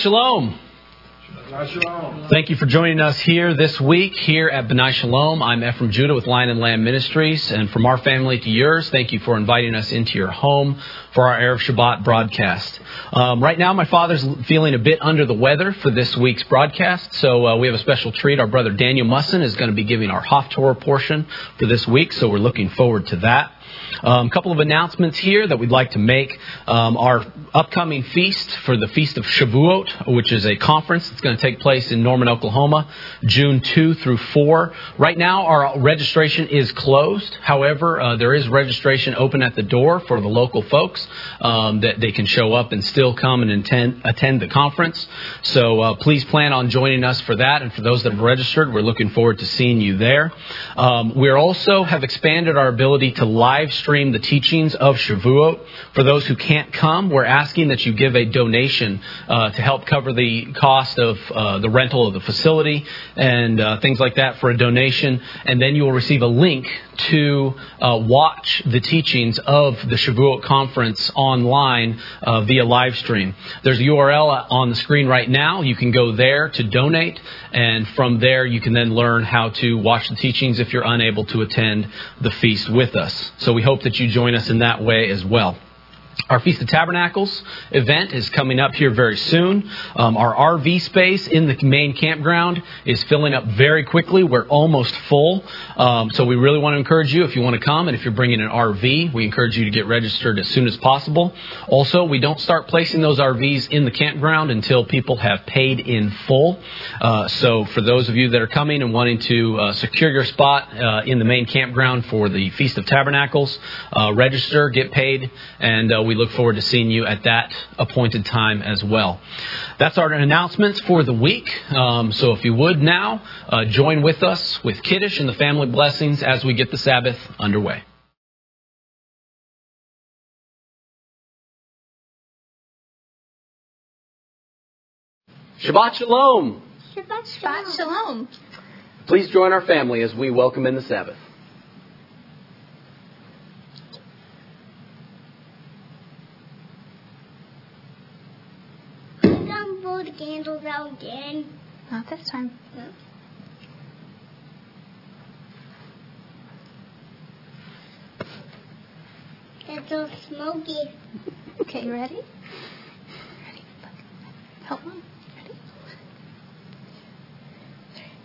[0.00, 0.58] Shalom.
[2.30, 5.42] Thank you for joining us here this week here at Benai Shalom.
[5.42, 9.12] I'm Ephraim Judah with Lion and Lamb Ministries, and from our family to yours, thank
[9.12, 10.80] you for inviting us into your home
[11.12, 12.80] for our Erev Shabbat broadcast.
[13.12, 17.12] Um, right now, my father's feeling a bit under the weather for this week's broadcast,
[17.16, 18.40] so uh, we have a special treat.
[18.40, 21.26] Our brother Daniel Musson is going to be giving our Haftorah portion
[21.58, 23.52] for this week, so we're looking forward to that.
[24.02, 26.38] A um, couple of announcements here that we'd like to make.
[26.66, 31.36] Um, our upcoming feast for the Feast of Shavuot, which is a conference that's going
[31.36, 32.88] to take place in Norman, Oklahoma,
[33.24, 34.72] June 2 through 4.
[34.96, 37.34] Right now, our registration is closed.
[37.42, 41.06] However, uh, there is registration open at the door for the local folks
[41.40, 45.06] um, that they can show up and still come and attend, attend the conference.
[45.42, 47.62] So uh, please plan on joining us for that.
[47.62, 50.32] And for those that have registered, we're looking forward to seeing you there.
[50.76, 55.60] Um, we also have expanded our ability to live stream the teachings of Shavuot.
[55.94, 59.86] For those who can't come, we're asking that you give a donation uh, to help
[59.86, 62.84] cover the cost of uh, the rental of the facility
[63.16, 65.20] and uh, things like that for a donation.
[65.44, 66.66] And then you will receive a link
[67.08, 73.34] to uh, watch the teachings of the Shavuot conference online uh, via live stream.
[73.62, 75.62] There's a URL on the screen right now.
[75.62, 77.20] You can go there to donate,
[77.52, 81.24] and from there you can then learn how to watch the teachings if you're unable
[81.26, 81.88] to attend
[82.20, 83.32] the feast with us.
[83.38, 85.58] So we hope that you join us in that way as well.
[86.28, 89.68] Our Feast of Tabernacles event is coming up here very soon.
[89.96, 94.22] Um, our RV space in the main campground is filling up very quickly.
[94.22, 95.44] We're almost full.
[95.76, 98.04] Um, so we really want to encourage you if you want to come and if
[98.04, 101.34] you're bringing an RV, we encourage you to get registered as soon as possible.
[101.68, 106.10] Also, we don't start placing those RVs in the campground until people have paid in
[106.26, 106.60] full.
[107.00, 110.24] Uh, so for those of you that are coming and wanting to uh, secure your
[110.24, 113.58] spot uh, in the main campground for the Feast of Tabernacles,
[113.92, 118.24] uh, register, get paid, and uh, we look forward to seeing you at that appointed
[118.24, 119.20] time as well.
[119.78, 121.48] That's our announcements for the week.
[121.72, 125.66] Um, so if you would now uh, join with us with Kiddush and the family
[125.66, 127.82] blessings as we get the Sabbath underway.
[135.60, 136.62] Shabbat Shalom.
[136.96, 137.64] Shabbat Shalom.
[137.64, 138.28] Shabbat Shalom.
[139.06, 141.16] Please join our family as we welcome in the Sabbath.
[150.04, 151.44] The candles out again?
[151.90, 152.58] Not this time.
[152.76, 152.84] No.
[159.68, 160.78] It's so smoky.
[161.60, 162.16] okay, you ready?
[163.46, 163.64] Ready?
[164.66, 165.02] Hold on.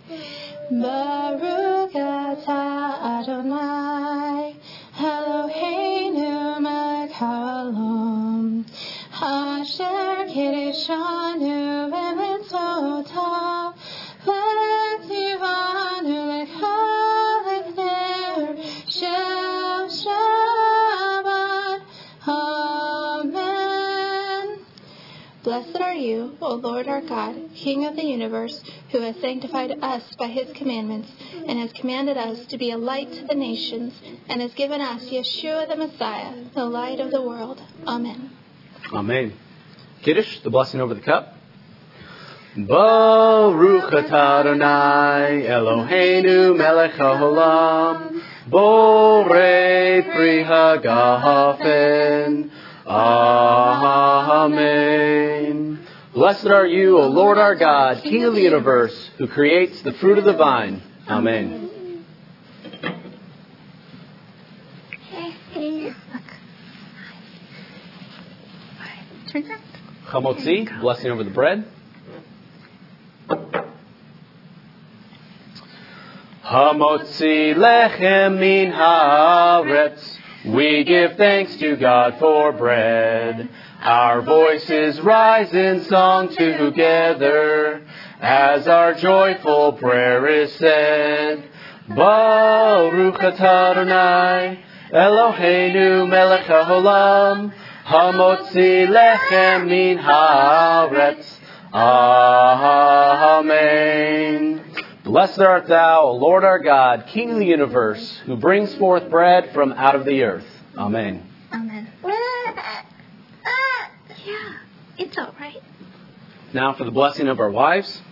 [0.08, 0.82] Ready?
[0.82, 4.56] Baruch atah Adonai
[4.98, 8.64] Eloheinu melech haolam
[9.20, 11.55] Asher kiddushanu
[25.56, 30.02] Blessed are you, O Lord our God, King of the universe, who has sanctified us
[30.18, 31.10] by his commandments,
[31.46, 33.94] and has commanded us to be a light to the nations,
[34.28, 37.62] and has given us Yeshua the Messiah, the light of the world.
[37.86, 38.32] Amen.
[38.92, 39.32] Amen.
[40.02, 41.32] Kiddush, the blessing over the cup.
[42.54, 48.20] Baruch Adonai Eloheinu melech haolam
[48.50, 52.50] borei pri hagafen
[52.88, 54.66] Amen.
[56.14, 60.18] Blessed are you, O Lord our God, King of the universe, who creates the fruit
[60.18, 60.82] of the vine.
[61.08, 61.64] Amen.
[70.06, 71.66] Chamotzi, blessing over the bread.
[76.44, 80.16] Hamotzi lechem min haaretz.
[80.46, 83.48] We give thanks to God for bread.
[83.80, 87.82] Our voices rise in song together
[88.20, 91.50] as our joyful prayer is said.
[91.88, 94.62] Baruch Adonai
[94.92, 97.52] Eloheinu melech haolam
[97.84, 101.38] hamotzi lechem min haaretz.
[101.74, 103.46] Amen.
[105.06, 109.52] Blessed art thou, O Lord our God, King of the universe, who brings forth bread
[109.54, 110.44] from out of the earth.
[110.76, 111.24] Amen.
[111.52, 111.88] Amen.
[114.26, 114.56] Yeah,
[114.98, 115.62] it's all right.
[116.52, 118.02] Now for the blessing of our wives.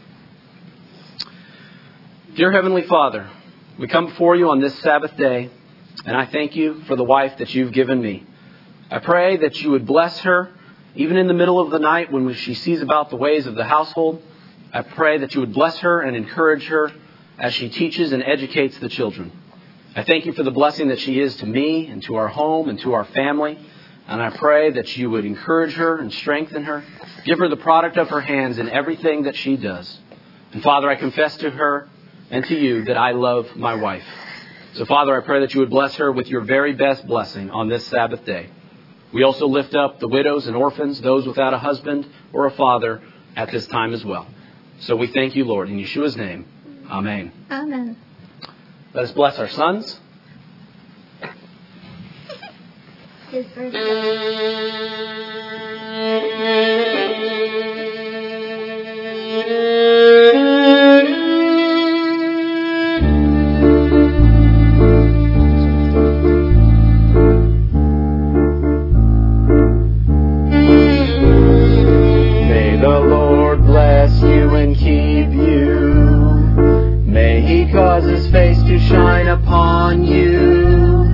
[2.37, 3.29] Dear Heavenly Father,
[3.76, 5.50] we come before you on this Sabbath day,
[6.06, 8.25] and I thank you for the wife that you've given me.
[8.88, 10.52] I pray that you would bless her
[10.94, 13.64] even in the middle of the night when she sees about the ways of the
[13.64, 14.23] household.
[14.74, 16.90] I pray that you would bless her and encourage her
[17.38, 19.30] as she teaches and educates the children.
[19.94, 22.68] I thank you for the blessing that she is to me and to our home
[22.68, 23.56] and to our family.
[24.08, 26.82] And I pray that you would encourage her and strengthen her.
[27.24, 29.96] Give her the product of her hands in everything that she does.
[30.52, 31.88] And Father, I confess to her
[32.30, 34.04] and to you that I love my wife.
[34.72, 37.68] So, Father, I pray that you would bless her with your very best blessing on
[37.68, 38.50] this Sabbath day.
[39.12, 43.00] We also lift up the widows and orphans, those without a husband or a father
[43.36, 44.26] at this time as well.
[44.80, 46.46] So we thank you, Lord, in Yeshua's name.
[46.90, 47.32] Amen.
[47.50, 47.96] Amen.
[48.92, 50.00] Let us bless our sons.
[53.30, 53.70] His May
[79.94, 81.05] upon you.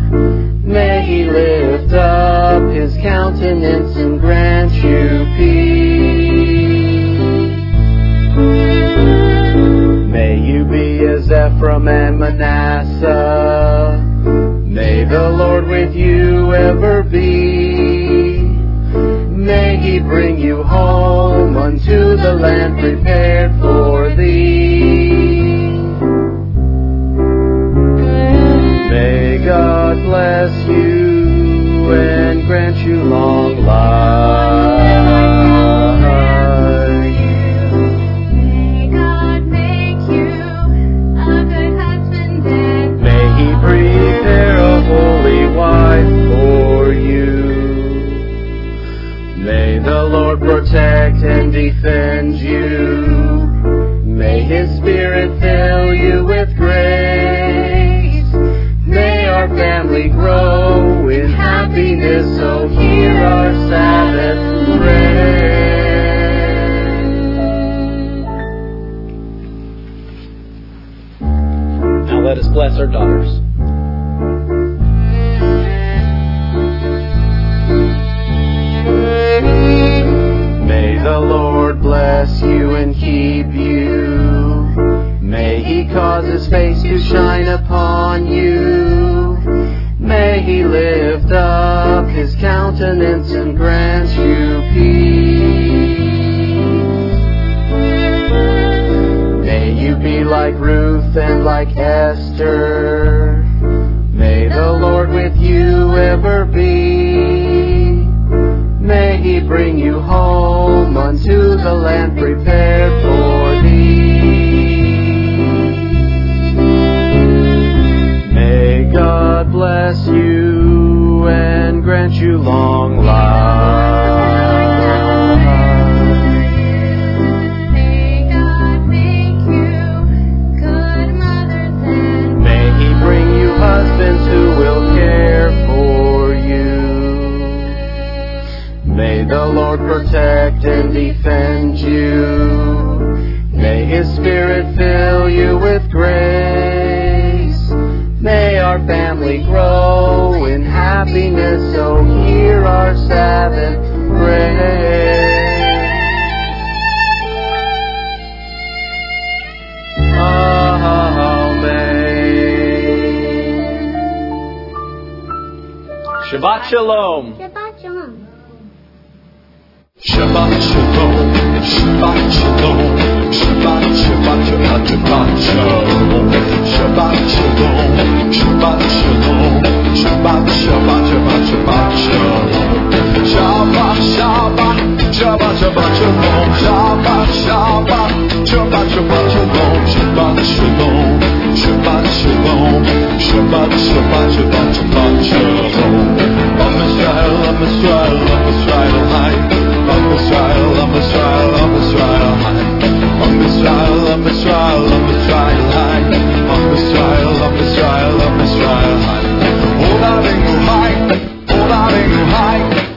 [0.65, 6.41] May he lift up his countenance and grant you peace.
[10.11, 13.99] May you be as Ephraim and Manasseh.
[14.67, 18.41] May the Lord with you ever be.
[18.41, 24.80] May he bring you home unto the land prepared for thee.
[30.11, 34.81] Bless you and grant you long life.
[38.35, 40.33] May God make you
[41.15, 47.37] a good husband and May he prepare a holy wife for you.
[49.37, 52.90] May the Lord protect and defend you.
[72.31, 73.41] Let us bless our daughters.
[80.65, 85.19] May the Lord bless you and keep you.
[85.21, 89.10] May he cause his face to shine upon you.
[90.01, 96.01] May he lift up his countenance and grant you peace.
[99.45, 103.45] May you be like Ruth and like Esther.
[104.15, 108.07] May the Lord with you ever be.
[108.83, 113.40] May he bring you home unto the land prepared for
[119.91, 124.21] bless you and grant you long life.
[127.73, 135.51] May God make you good mothers and May he bring you husbands who will care
[135.67, 136.77] for you.
[138.95, 142.10] May the Lord protect and defend you.
[151.11, 151.75] Happiness.
[151.75, 155.01] So hear our Sabbath prayer.
[160.23, 161.11] Amen.
[166.31, 167.35] Shabbat Shalom.
[167.35, 168.27] Shabbat Shalom.
[170.01, 173.00] Shabbat Shalom, Shabbat Shalom,
[173.31, 176.27] Shabbat Shabbat Shabbat Shabbat Shalom,
[176.73, 177.95] Shabbat Shalom,
[178.35, 179.55] Shabbat Shalom,
[179.95, 182.47] Shabbat Shabbat Shabbat Shabbat Shalom,
[183.31, 184.79] Shabbat Shabbat
[185.15, 188.13] Shabbat Shabbat Shalom, Shabbat Shabbat
[188.51, 191.21] Shabbat Shabbat Shalom, Shabbat Shalom,
[191.63, 192.83] Shabbat Shalom,
[193.27, 195.95] Shabbat Shabbat Shabbat Shabbat Shalom.
[196.61, 199.35] Am Israel, Am Israel, Am Israel, Chai.
[199.95, 202.20] Am Israel, Am Israel, Am Israel,
[203.59, 204.13] Chai.
[204.13, 206.51] Am Israel, Am Israel, Am Israel, Chai.
[206.55, 209.25] Am Israel, Am Israel, Am Israel, Chai.
[209.91, 210.93] Od Avinu chai,
[211.57, 212.90] Od Avinu chai, Od Avinu,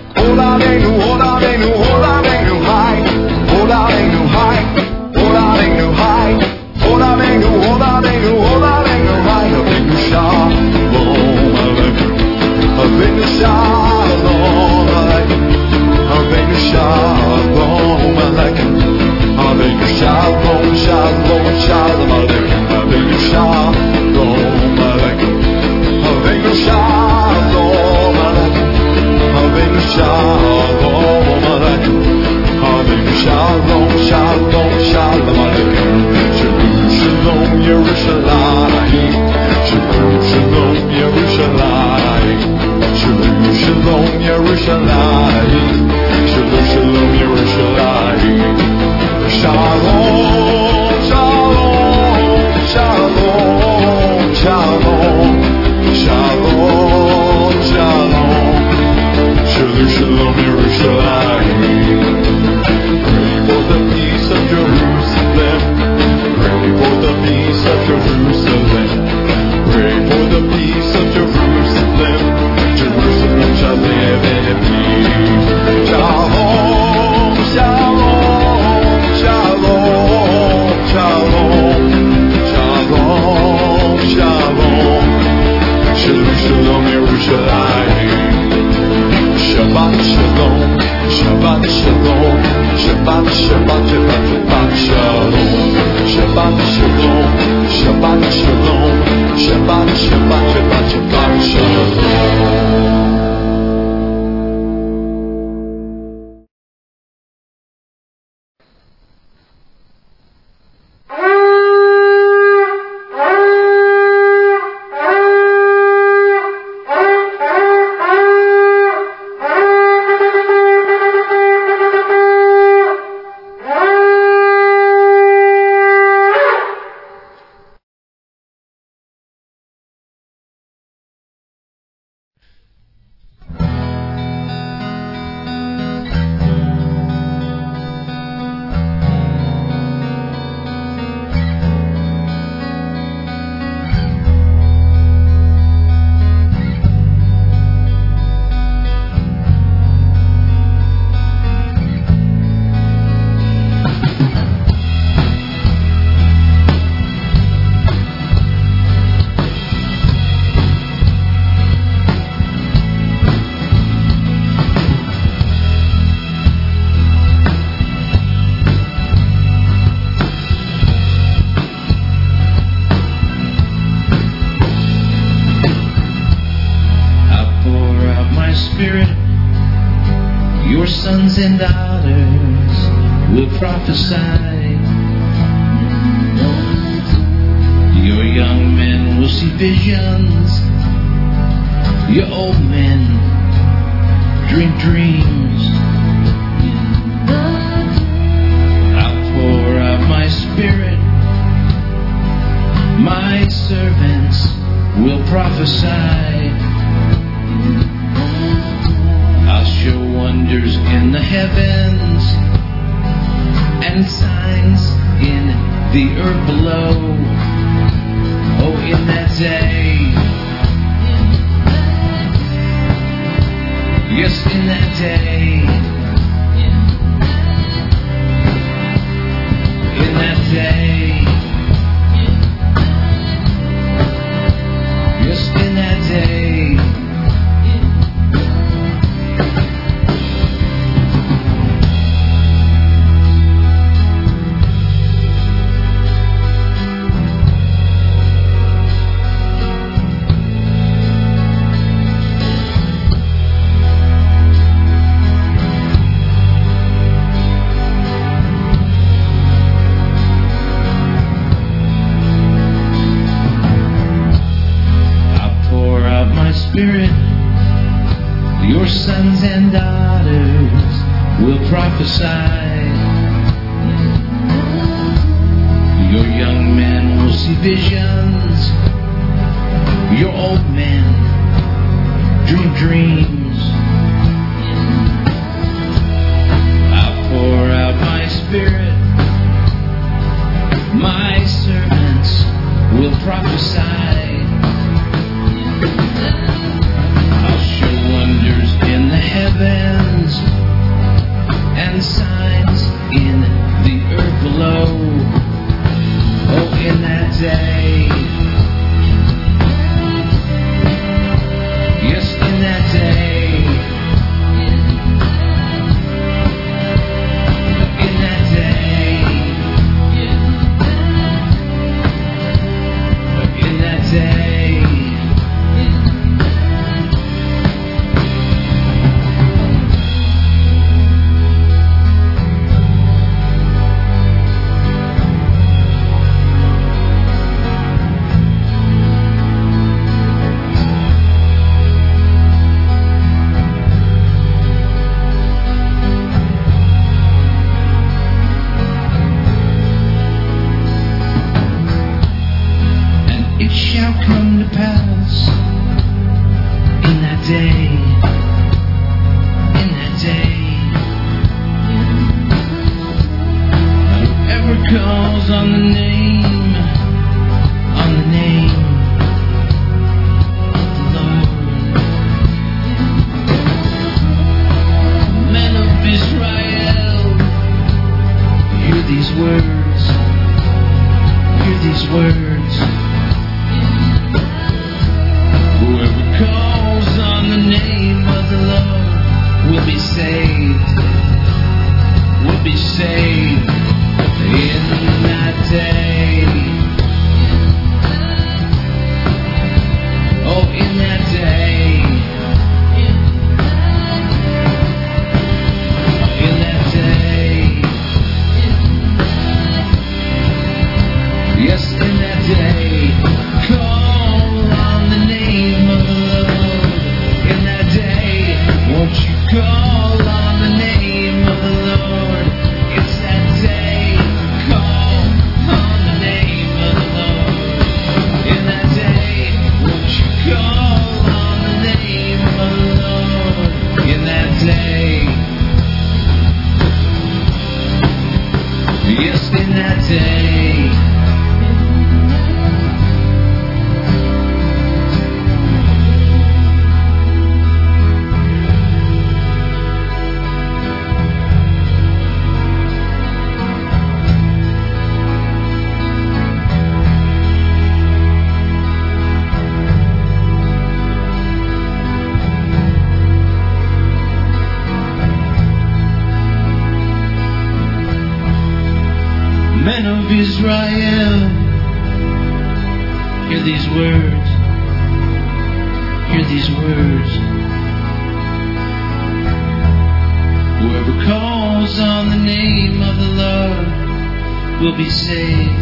[482.44, 485.79] name of the Lord will be saved,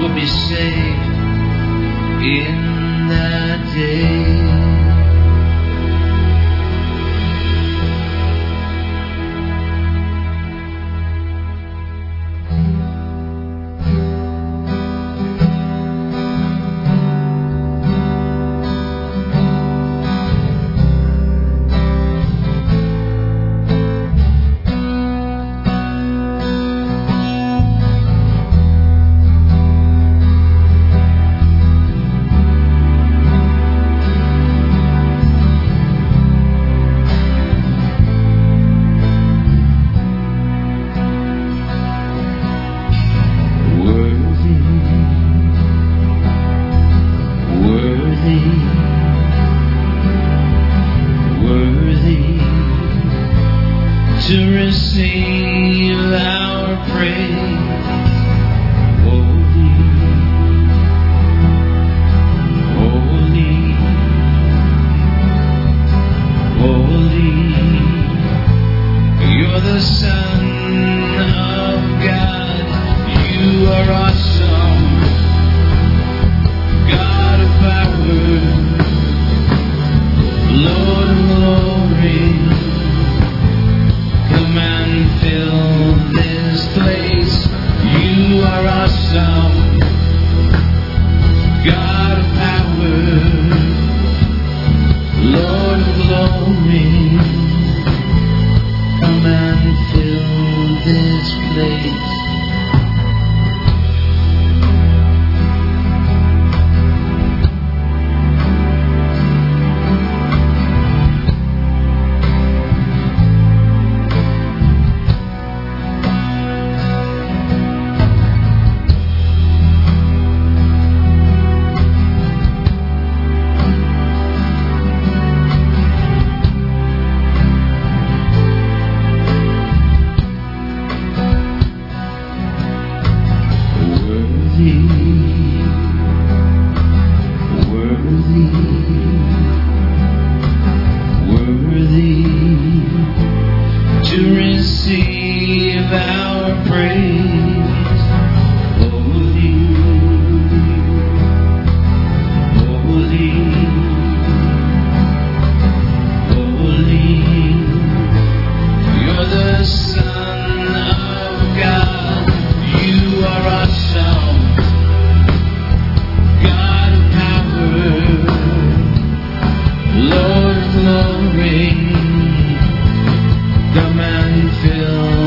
[0.00, 1.12] will be saved
[2.22, 4.61] in that day.
[174.60, 175.21] fill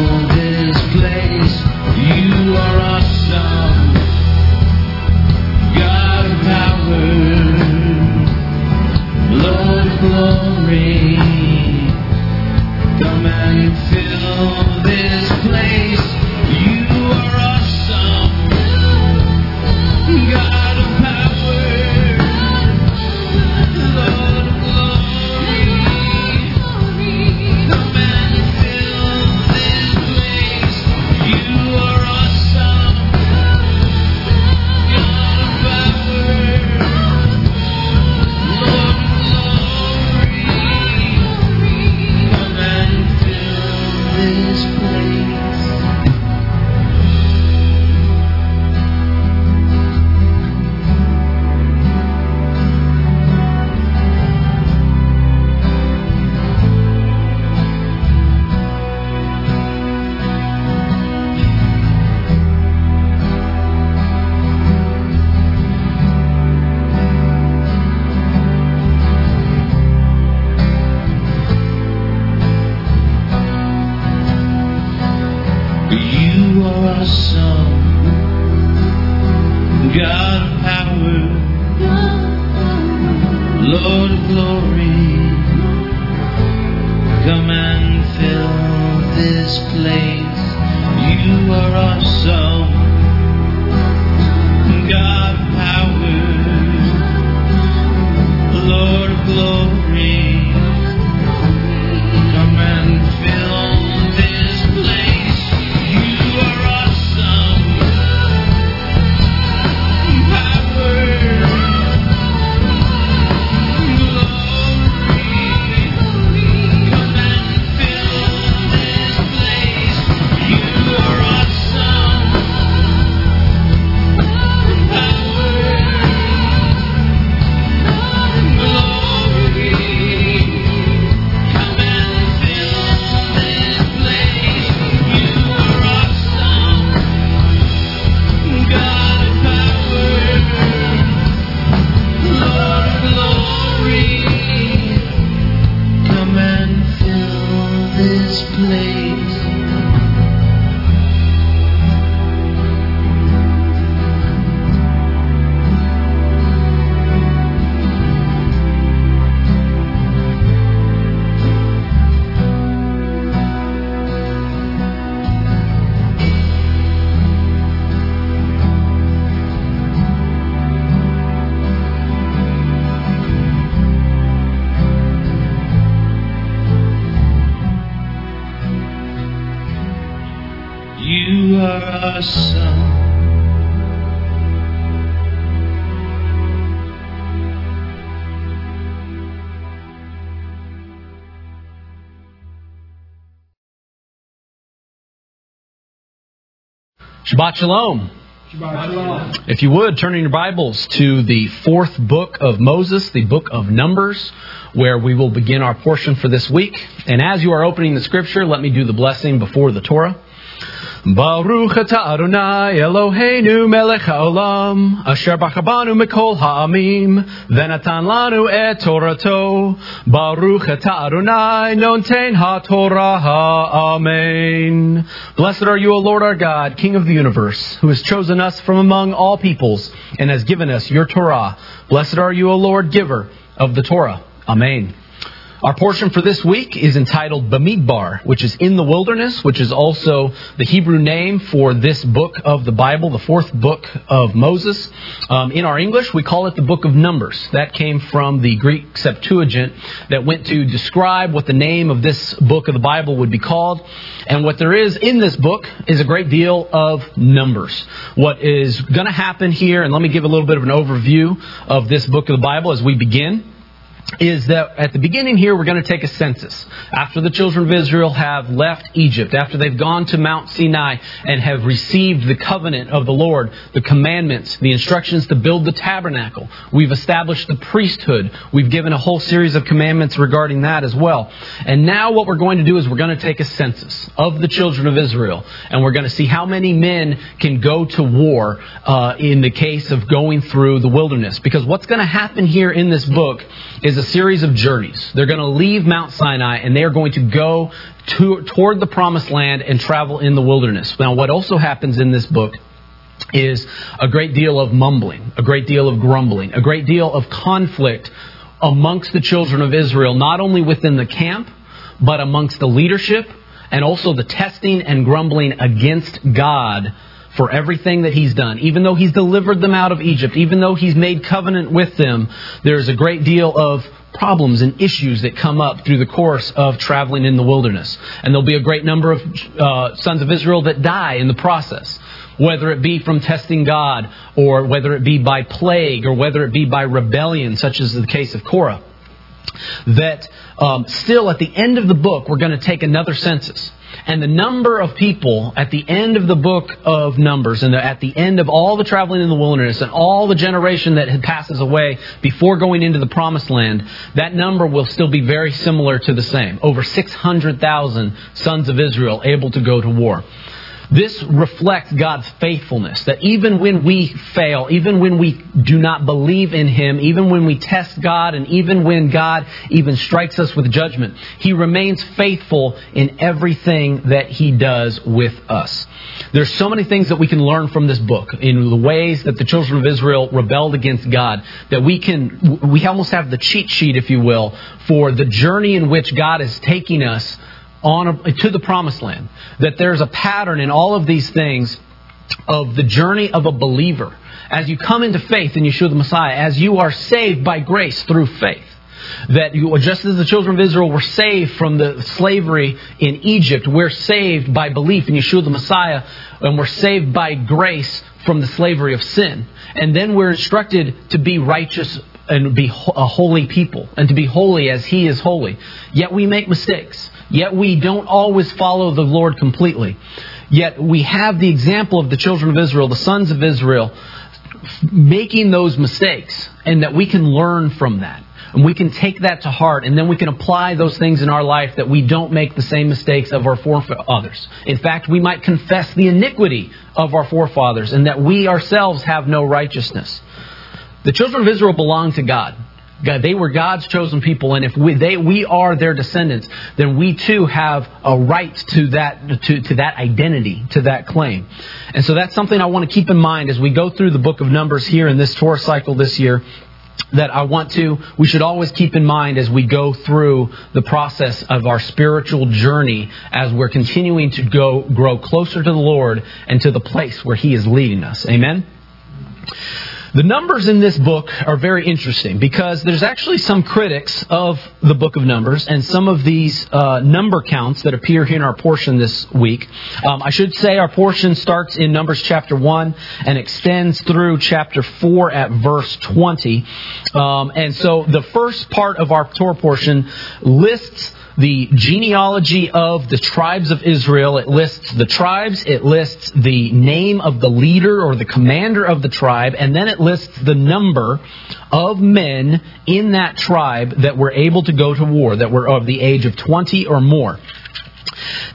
[180.98, 182.96] You are awesome.
[197.26, 198.12] Shabbat Shalom.
[199.48, 203.50] If you would, turn in your Bibles to the fourth book of Moses, the book
[203.52, 204.32] of Numbers,
[204.74, 206.88] where we will begin our portion for this week.
[207.06, 210.22] And as you are opening the scripture, let me do the blessing before the Torah.
[211.14, 220.64] Baruch atah Adonai Eloheinu melech haolam asher bachabanu mikol ha'amim v'natan lanu et Torato Baruch
[220.64, 227.14] atah Adonai noten ha'torah ha'amen Blessed are you, O Lord our God, King of the
[227.14, 231.56] universe, who has chosen us from among all peoples and has given us your Torah.
[231.88, 234.24] Blessed are you, O Lord, giver of the Torah.
[234.48, 234.96] Amen.
[235.66, 239.72] Our portion for this week is entitled Bamidbar, which is in the wilderness, which is
[239.72, 244.88] also the Hebrew name for this book of the Bible, the fourth book of Moses.
[245.28, 247.50] Um, in our English, we call it the book of Numbers.
[247.52, 249.74] That came from the Greek Septuagint
[250.12, 253.40] that went to describe what the name of this book of the Bible would be
[253.40, 253.82] called.
[254.28, 257.76] And what there is in this book is a great deal of numbers.
[258.14, 260.70] What is going to happen here, and let me give a little bit of an
[260.70, 263.54] overview of this book of the Bible as we begin
[264.20, 266.66] is that at the beginning here we're going to take a census.
[266.94, 271.42] After the children of Israel have left Egypt, after they've gone to Mount Sinai and
[271.42, 276.48] have received the covenant of the Lord, the commandments, the instructions to build the tabernacle,
[276.72, 278.32] we've established the priesthood.
[278.54, 281.32] We've given a whole series of commandments regarding that as well.
[281.66, 284.40] And now what we're going to do is we're going to take a census of
[284.40, 288.04] the children of Israel, and we're going to see how many men can go to
[288.04, 291.40] war uh, in the case of going through the wilderness.
[291.40, 293.44] Because what's going to happen here in this book
[293.82, 295.12] is a series of journeys.
[295.14, 297.72] They're going to leave Mount Sinai and they are going to go
[298.08, 300.98] to, toward the promised land and travel in the wilderness.
[301.00, 302.56] Now, what also happens in this book
[303.34, 303.66] is
[304.00, 308.12] a great deal of mumbling, a great deal of grumbling, a great deal of conflict
[308.62, 311.50] amongst the children of Israel, not only within the camp,
[312.02, 313.30] but amongst the leadership
[313.72, 316.94] and also the testing and grumbling against God
[317.36, 318.60] for everything that he's done.
[318.60, 322.30] Even though he's delivered them out of Egypt, even though he's made covenant with them,
[322.64, 326.78] there's a great deal of problems and issues that come up through the course of
[326.78, 327.98] traveling in the wilderness.
[328.24, 329.22] And there'll be a great number of
[329.60, 332.00] uh, sons of Israel that die in the process.
[332.38, 336.52] Whether it be from testing God, or whether it be by plague, or whether it
[336.52, 338.82] be by rebellion, such as the case of Korah
[339.88, 343.72] that um, still at the end of the book, we're going to take another census.
[344.06, 348.00] And the number of people at the end of the book of Numbers and at
[348.00, 351.60] the end of all the traveling in the wilderness and all the generation that passes
[351.60, 353.84] away before going into the promised land,
[354.16, 356.60] that number will still be very similar to the same.
[356.62, 360.24] Over 600,000 sons of Israel able to go to war.
[360.92, 366.54] This reflects God's faithfulness, that even when we fail, even when we do not believe
[366.54, 370.72] in Him, even when we test God, and even when God even strikes us with
[370.72, 375.88] judgment, He remains faithful in everything that He does with us.
[376.32, 379.38] There's so many things that we can learn from this book in the ways that
[379.38, 383.70] the children of Israel rebelled against God, that we can, we almost have the cheat
[383.70, 384.56] sheet, if you will,
[384.88, 387.38] for the journey in which God is taking us
[387.86, 389.30] on a, to the promised land.
[389.60, 391.80] That there's a pattern in all of these things
[392.48, 394.18] of the journey of a believer.
[394.50, 398.04] As you come into faith in Yeshua the Messiah, as you are saved by grace
[398.04, 398.66] through faith,
[399.30, 403.68] that you, just as the children of Israel were saved from the slavery in Egypt,
[403.68, 406.04] we're saved by belief in Yeshua the Messiah,
[406.42, 409.48] and we're saved by grace from the slavery of sin.
[409.76, 414.26] And then we're instructed to be righteous and be a holy people, and to be
[414.26, 415.60] holy as He is holy.
[415.94, 417.12] Yet we make mistakes.
[417.30, 419.98] Yet we don't always follow the Lord completely.
[420.50, 423.92] Yet we have the example of the children of Israel, the sons of Israel,
[424.92, 428.24] making those mistakes, and that we can learn from that.
[428.54, 431.30] And we can take that to heart, and then we can apply those things in
[431.30, 434.48] our life that we don't make the same mistakes of our forefathers.
[434.66, 439.28] In fact, we might confess the iniquity of our forefathers, and that we ourselves have
[439.28, 440.22] no righteousness.
[441.04, 442.56] The children of Israel belong to God.
[443.06, 446.98] God, they were God's chosen people, and if we, they, we are their descendants, then
[446.98, 451.48] we too have a right to that, to, to that identity, to that claim.
[451.94, 454.20] And so that's something I want to keep in mind as we go through the
[454.20, 456.44] book of Numbers here in this Torah cycle this year.
[457.12, 460.82] That I want to, we should always keep in mind as we go through the
[460.82, 466.24] process of our spiritual journey as we're continuing to go, grow closer to the Lord
[466.48, 468.26] and to the place where He is leading us.
[468.28, 468.66] Amen?
[470.16, 474.96] The numbers in this book are very interesting because there's actually some critics of the
[474.96, 478.56] book of Numbers and some of these uh, number counts that appear here in our
[478.56, 479.68] portion this week.
[480.08, 484.84] Um, I should say our portion starts in Numbers chapter 1 and extends through chapter
[484.84, 486.66] 4 at verse 20.
[487.14, 490.10] Um, and so the first part of our Torah portion
[490.42, 494.38] lists the genealogy of the tribes of Israel.
[494.38, 499.02] It lists the tribes, it lists the name of the leader or the commander of
[499.02, 501.20] the tribe, and then it lists the number
[501.72, 505.86] of men in that tribe that were able to go to war, that were of
[505.86, 507.40] the age of 20 or more.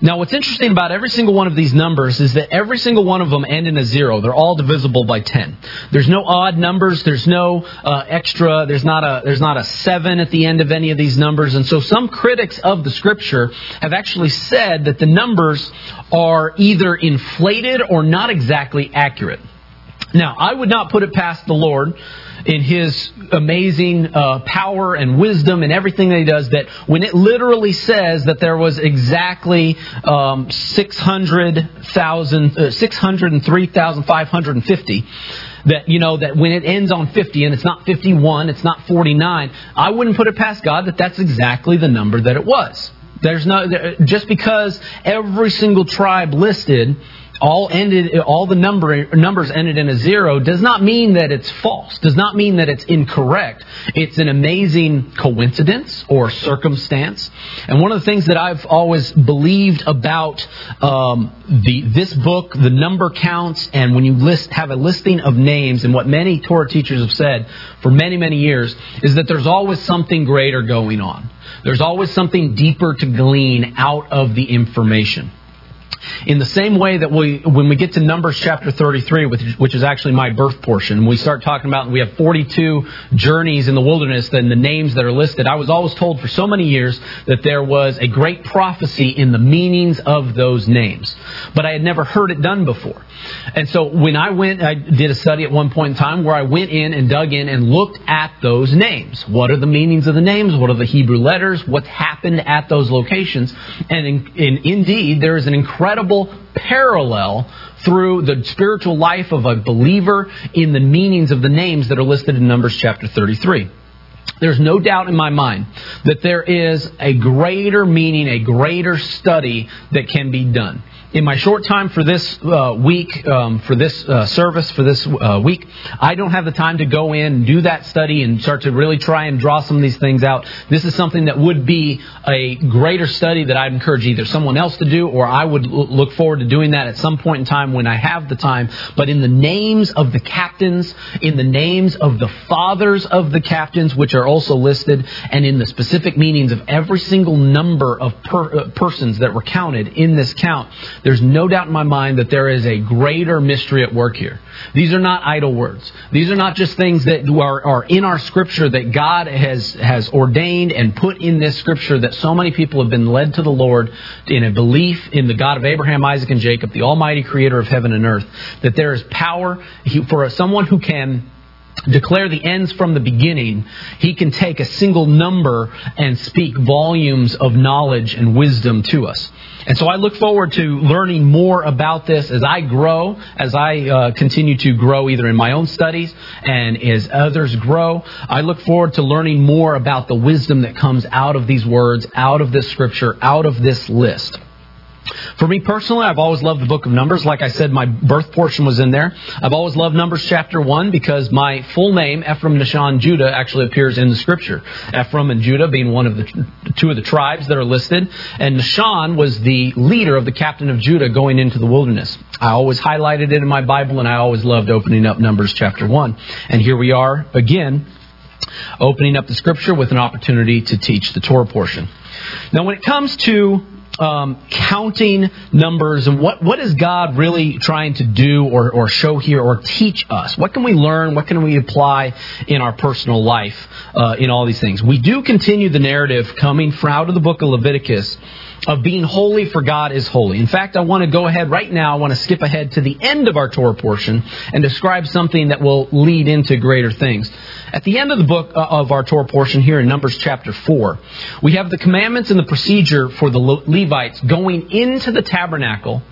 [0.00, 3.20] Now, what's interesting about every single one of these numbers is that every single one
[3.20, 4.20] of them end in a zero.
[4.20, 5.56] They're all divisible by 10.
[5.90, 7.02] There's no odd numbers.
[7.02, 8.66] There's no uh, extra.
[8.66, 11.54] There's not a there's not a seven at the end of any of these numbers.
[11.54, 13.48] And so, some critics of the scripture
[13.80, 15.70] have actually said that the numbers
[16.12, 19.40] are either inflated or not exactly accurate.
[20.12, 21.94] Now, I would not put it past the Lord
[22.46, 27.14] in his amazing uh, power and wisdom and everything that he does that when it
[27.14, 35.04] literally says that there was exactly um, 600,000, uh, 603,550,
[35.66, 38.86] that, you know, that when it ends on 50 and it's not 51, it's not
[38.86, 42.90] 49, I wouldn't put it past God that that's exactly the number that it was.
[43.22, 46.96] There's no, just because every single tribe listed
[47.40, 51.50] all ended all the number numbers ended in a zero does not mean that it's
[51.50, 53.64] false does not mean that it's incorrect.
[53.94, 57.30] It's an amazing coincidence or circumstance.
[57.66, 60.46] And one of the things that i've always believed about
[60.82, 65.34] um, the this book the number counts and when you list have a listing of
[65.36, 67.46] names and what many torah teachers have said
[67.82, 71.28] for many many years is that there's always something greater going on.
[71.64, 75.30] There's always something deeper to glean out of the information
[76.26, 79.74] In the same way that we, when we get to Numbers chapter 33, which, which
[79.74, 83.80] is actually my birth portion, we start talking about, we have 42 journeys in the
[83.82, 85.46] wilderness and the names that are listed.
[85.46, 89.32] I was always told for so many years that there was a great prophecy in
[89.32, 91.14] the meanings of those names.
[91.54, 93.04] But I had never heard it done before.
[93.54, 96.34] And so when I went, I did a study at one point in time where
[96.34, 99.28] I went in and dug in and looked at those names.
[99.28, 100.54] What are the meanings of the names?
[100.56, 101.66] What are the Hebrew letters?
[101.66, 103.54] What's happened at those locations?
[103.90, 105.89] And in, in, indeed, there is an incredible
[106.54, 107.50] parallel
[107.84, 112.04] through the spiritual life of a believer in the meanings of the names that are
[112.04, 113.70] listed in Numbers chapter 33.
[114.40, 115.66] There's no doubt in my mind
[116.04, 121.34] that there is a greater meaning, a greater study that can be done in my
[121.34, 125.66] short time for this uh, week, um, for this uh, service, for this uh, week,
[125.98, 128.70] I don't have the time to go in and do that study and start to
[128.70, 130.46] really try and draw some of these things out.
[130.68, 134.76] This is something that would be a greater study that I'd encourage either someone else
[134.76, 137.44] to do or I would l- look forward to doing that at some point in
[137.44, 138.68] time when I have the time.
[138.96, 143.40] But in the names of the captains, in the names of the fathers of the
[143.40, 148.14] captains, which are also listed, and in the specific meanings of every single number of
[148.22, 150.70] per- uh, persons that were counted in this count,
[151.02, 154.40] there's no doubt in my mind that there is a greater mystery at work here.
[154.74, 155.90] These are not idle words.
[156.12, 160.08] These are not just things that are, are in our scripture that God has, has
[160.10, 163.50] ordained and put in this scripture that so many people have been led to the
[163.50, 163.92] Lord
[164.26, 167.68] in a belief in the God of Abraham, Isaac, and Jacob, the Almighty Creator of
[167.68, 168.26] heaven and earth,
[168.62, 169.64] that there is power
[170.08, 171.30] for someone who can
[171.88, 173.64] declare the ends from the beginning,
[173.98, 179.30] he can take a single number and speak volumes of knowledge and wisdom to us.
[179.66, 183.80] And so I look forward to learning more about this as I grow, as I
[183.80, 188.02] uh, continue to grow either in my own studies and as others grow.
[188.28, 192.06] I look forward to learning more about the wisdom that comes out of these words,
[192.14, 194.38] out of this scripture, out of this list.
[195.36, 197.24] For me personally, I've always loved the book of Numbers.
[197.24, 199.14] Like I said, my birth portion was in there.
[199.42, 203.96] I've always loved Numbers chapter 1 because my full name, Ephraim Nahshon Judah, actually appears
[203.96, 204.62] in the scripture.
[204.88, 208.10] Ephraim and Judah being one of the two of the tribes that are listed.
[208.38, 212.18] And Nahshon was the leader of the captain of Judah going into the wilderness.
[212.40, 215.86] I always highlighted it in my Bible and I always loved opening up Numbers chapter
[215.88, 216.16] 1.
[216.50, 217.86] And here we are again,
[218.78, 221.88] opening up the scripture with an opportunity to teach the Torah portion.
[222.52, 223.64] Now, when it comes to
[224.00, 229.18] um, counting numbers and what, what is God really trying to do or, or show
[229.18, 230.36] here or teach us?
[230.38, 231.14] What can we learn?
[231.14, 232.14] What can we apply
[232.48, 234.82] in our personal life uh, in all these things?
[234.82, 238.16] We do continue the narrative coming from out of the book of Leviticus
[238.66, 240.38] of being holy for God is holy.
[240.38, 242.80] In fact, I want to go ahead right now, I want to skip ahead to
[242.80, 247.30] the end of our Torah portion and describe something that will lead into greater things.
[247.72, 250.52] At the end of the book uh, of our Torah portion here in Numbers chapter
[250.52, 250.98] 4,
[251.42, 256.02] we have the commandments and the procedure for the Levites going into the tabernacle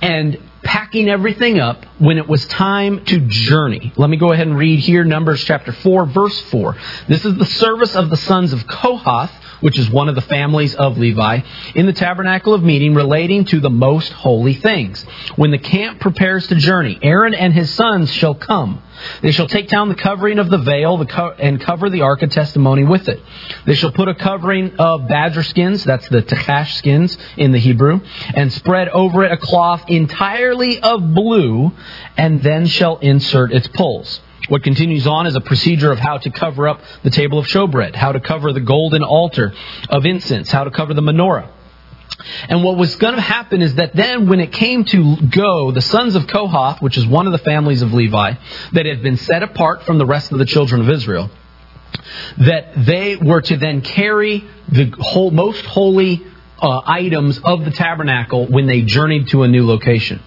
[0.00, 3.92] and packing everything up when it was time to journey.
[3.96, 6.76] Let me go ahead and read here Numbers chapter 4 verse 4.
[7.08, 9.32] This is the service of the sons of Kohath
[9.62, 11.40] which is one of the families of Levi,
[11.74, 15.02] in the tabernacle of meeting relating to the most holy things.
[15.36, 18.82] When the camp prepares to journey, Aaron and his sons shall come.
[19.22, 21.04] They shall take down the covering of the veil
[21.38, 23.20] and cover the ark of testimony with it.
[23.64, 28.00] They shall put a covering of badger skins, that's the techash skins in the Hebrew,
[28.34, 31.72] and spread over it a cloth entirely of blue,
[32.16, 34.20] and then shall insert its poles.
[34.48, 37.94] What continues on is a procedure of how to cover up the table of showbread,
[37.94, 39.52] how to cover the golden altar
[39.88, 41.48] of incense, how to cover the menorah.
[42.48, 45.80] And what was going to happen is that then when it came to go, the
[45.80, 48.34] sons of Kohath, which is one of the families of Levi,
[48.72, 51.30] that had been set apart from the rest of the children of Israel,
[52.38, 56.22] that they were to then carry the whole, most holy
[56.60, 60.20] uh, items of the tabernacle when they journeyed to a new location.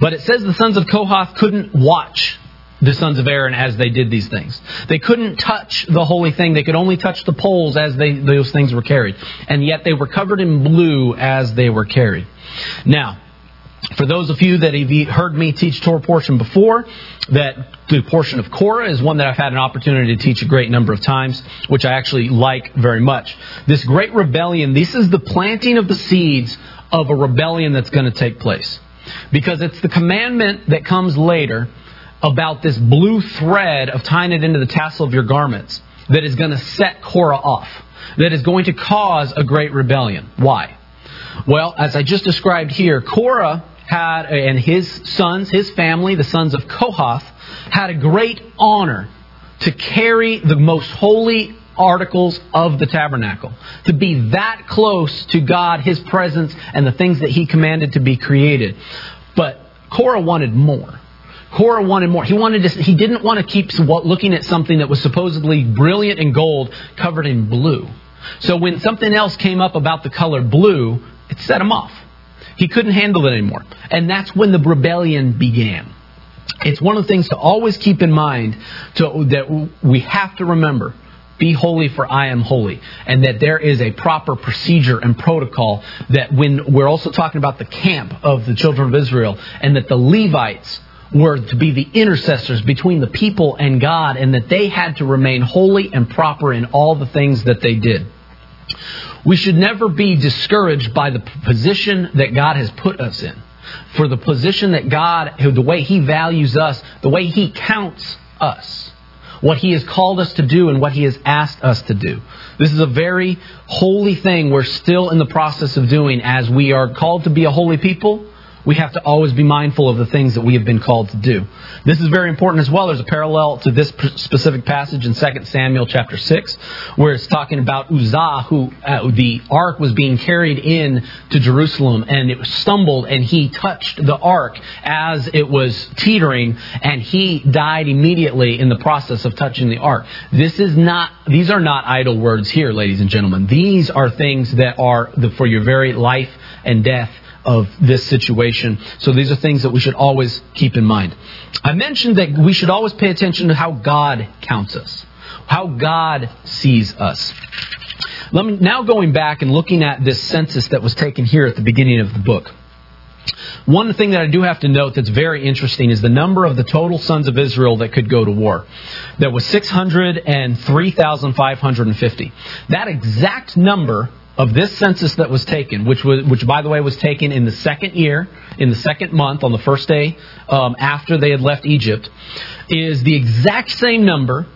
[0.00, 2.38] But it says the sons of Kohath couldn't watch
[2.82, 4.60] the sons of Aaron as they did these things.
[4.88, 6.52] They couldn't touch the holy thing.
[6.52, 9.16] They could only touch the poles as they, those things were carried.
[9.48, 12.26] And yet they were covered in blue as they were carried.
[12.84, 13.20] Now,
[13.96, 16.86] for those of you that have heard me teach Torah portion before,
[17.30, 20.46] that the portion of Korah is one that I've had an opportunity to teach a
[20.46, 23.36] great number of times, which I actually like very much.
[23.66, 26.56] This great rebellion, this is the planting of the seeds
[26.90, 28.80] of a rebellion that's going to take place.
[29.32, 31.68] Because it's the commandment that comes later
[32.22, 36.34] about this blue thread of tying it into the tassel of your garments that is
[36.34, 37.68] going to set Korah off,
[38.18, 40.30] that is going to cause a great rebellion.
[40.36, 40.76] Why?
[41.46, 46.54] Well, as I just described here, Korah had, and his sons, his family, the sons
[46.54, 47.24] of Kohath,
[47.70, 49.08] had a great honor
[49.60, 53.52] to carry the most holy articles of the tabernacle,
[53.84, 58.00] to be that close to God, His presence, and the things that He commanded to
[58.00, 58.76] be created.
[59.36, 59.60] But
[59.90, 61.00] Korah wanted more.
[61.52, 62.24] Korah wanted more.
[62.24, 66.18] He wanted to, he didn't want to keep looking at something that was supposedly brilliant
[66.18, 67.88] in gold covered in blue.
[68.40, 71.92] So when something else came up about the color blue, it set him off.
[72.56, 73.64] He couldn't handle it anymore.
[73.90, 75.92] And that's when the rebellion began.
[76.64, 78.56] It's one of the things to always keep in mind
[78.94, 80.94] to, that we have to remember.
[81.38, 82.80] Be holy, for I am holy.
[83.04, 87.58] And that there is a proper procedure and protocol that when we're also talking about
[87.58, 90.80] the camp of the children of Israel, and that the Levites
[91.14, 95.04] were to be the intercessors between the people and God, and that they had to
[95.04, 98.06] remain holy and proper in all the things that they did.
[99.24, 103.36] We should never be discouraged by the position that God has put us in.
[103.94, 108.90] For the position that God, the way He values us, the way He counts us,
[109.40, 112.20] what He has called us to do, and what He has asked us to do.
[112.58, 116.72] This is a very holy thing we're still in the process of doing as we
[116.72, 118.26] are called to be a holy people
[118.64, 121.16] we have to always be mindful of the things that we have been called to
[121.16, 121.46] do.
[121.84, 122.86] This is very important as well.
[122.86, 126.54] There's a parallel to this specific passage in 2 Samuel chapter 6,
[126.96, 132.04] where it's talking about Uzzah, who uh, the ark was being carried in to Jerusalem,
[132.06, 137.88] and it stumbled, and he touched the ark as it was teetering, and he died
[137.88, 140.06] immediately in the process of touching the ark.
[140.30, 143.46] This is not; these are not idle words here, ladies and gentlemen.
[143.46, 146.30] These are things that are the, for your very life
[146.64, 147.10] and death
[147.44, 148.78] of this situation.
[148.98, 151.14] So these are things that we should always keep in mind.
[151.62, 155.06] I mentioned that we should always pay attention to how God counts us,
[155.46, 157.32] how God sees us.
[158.32, 161.56] Let me, now going back and looking at this census that was taken here at
[161.56, 162.50] the beginning of the book.
[163.66, 166.56] One thing that I do have to note that's very interesting is the number of
[166.56, 168.66] the total sons of Israel that could go to war.
[169.18, 172.32] There was 603,550.
[172.70, 176.80] That exact number of this census that was taken, which was, which by the way
[176.80, 178.28] was taken in the second year,
[178.58, 180.16] in the second month, on the first day
[180.48, 182.08] um, after they had left Egypt,
[182.68, 184.46] is the exact same number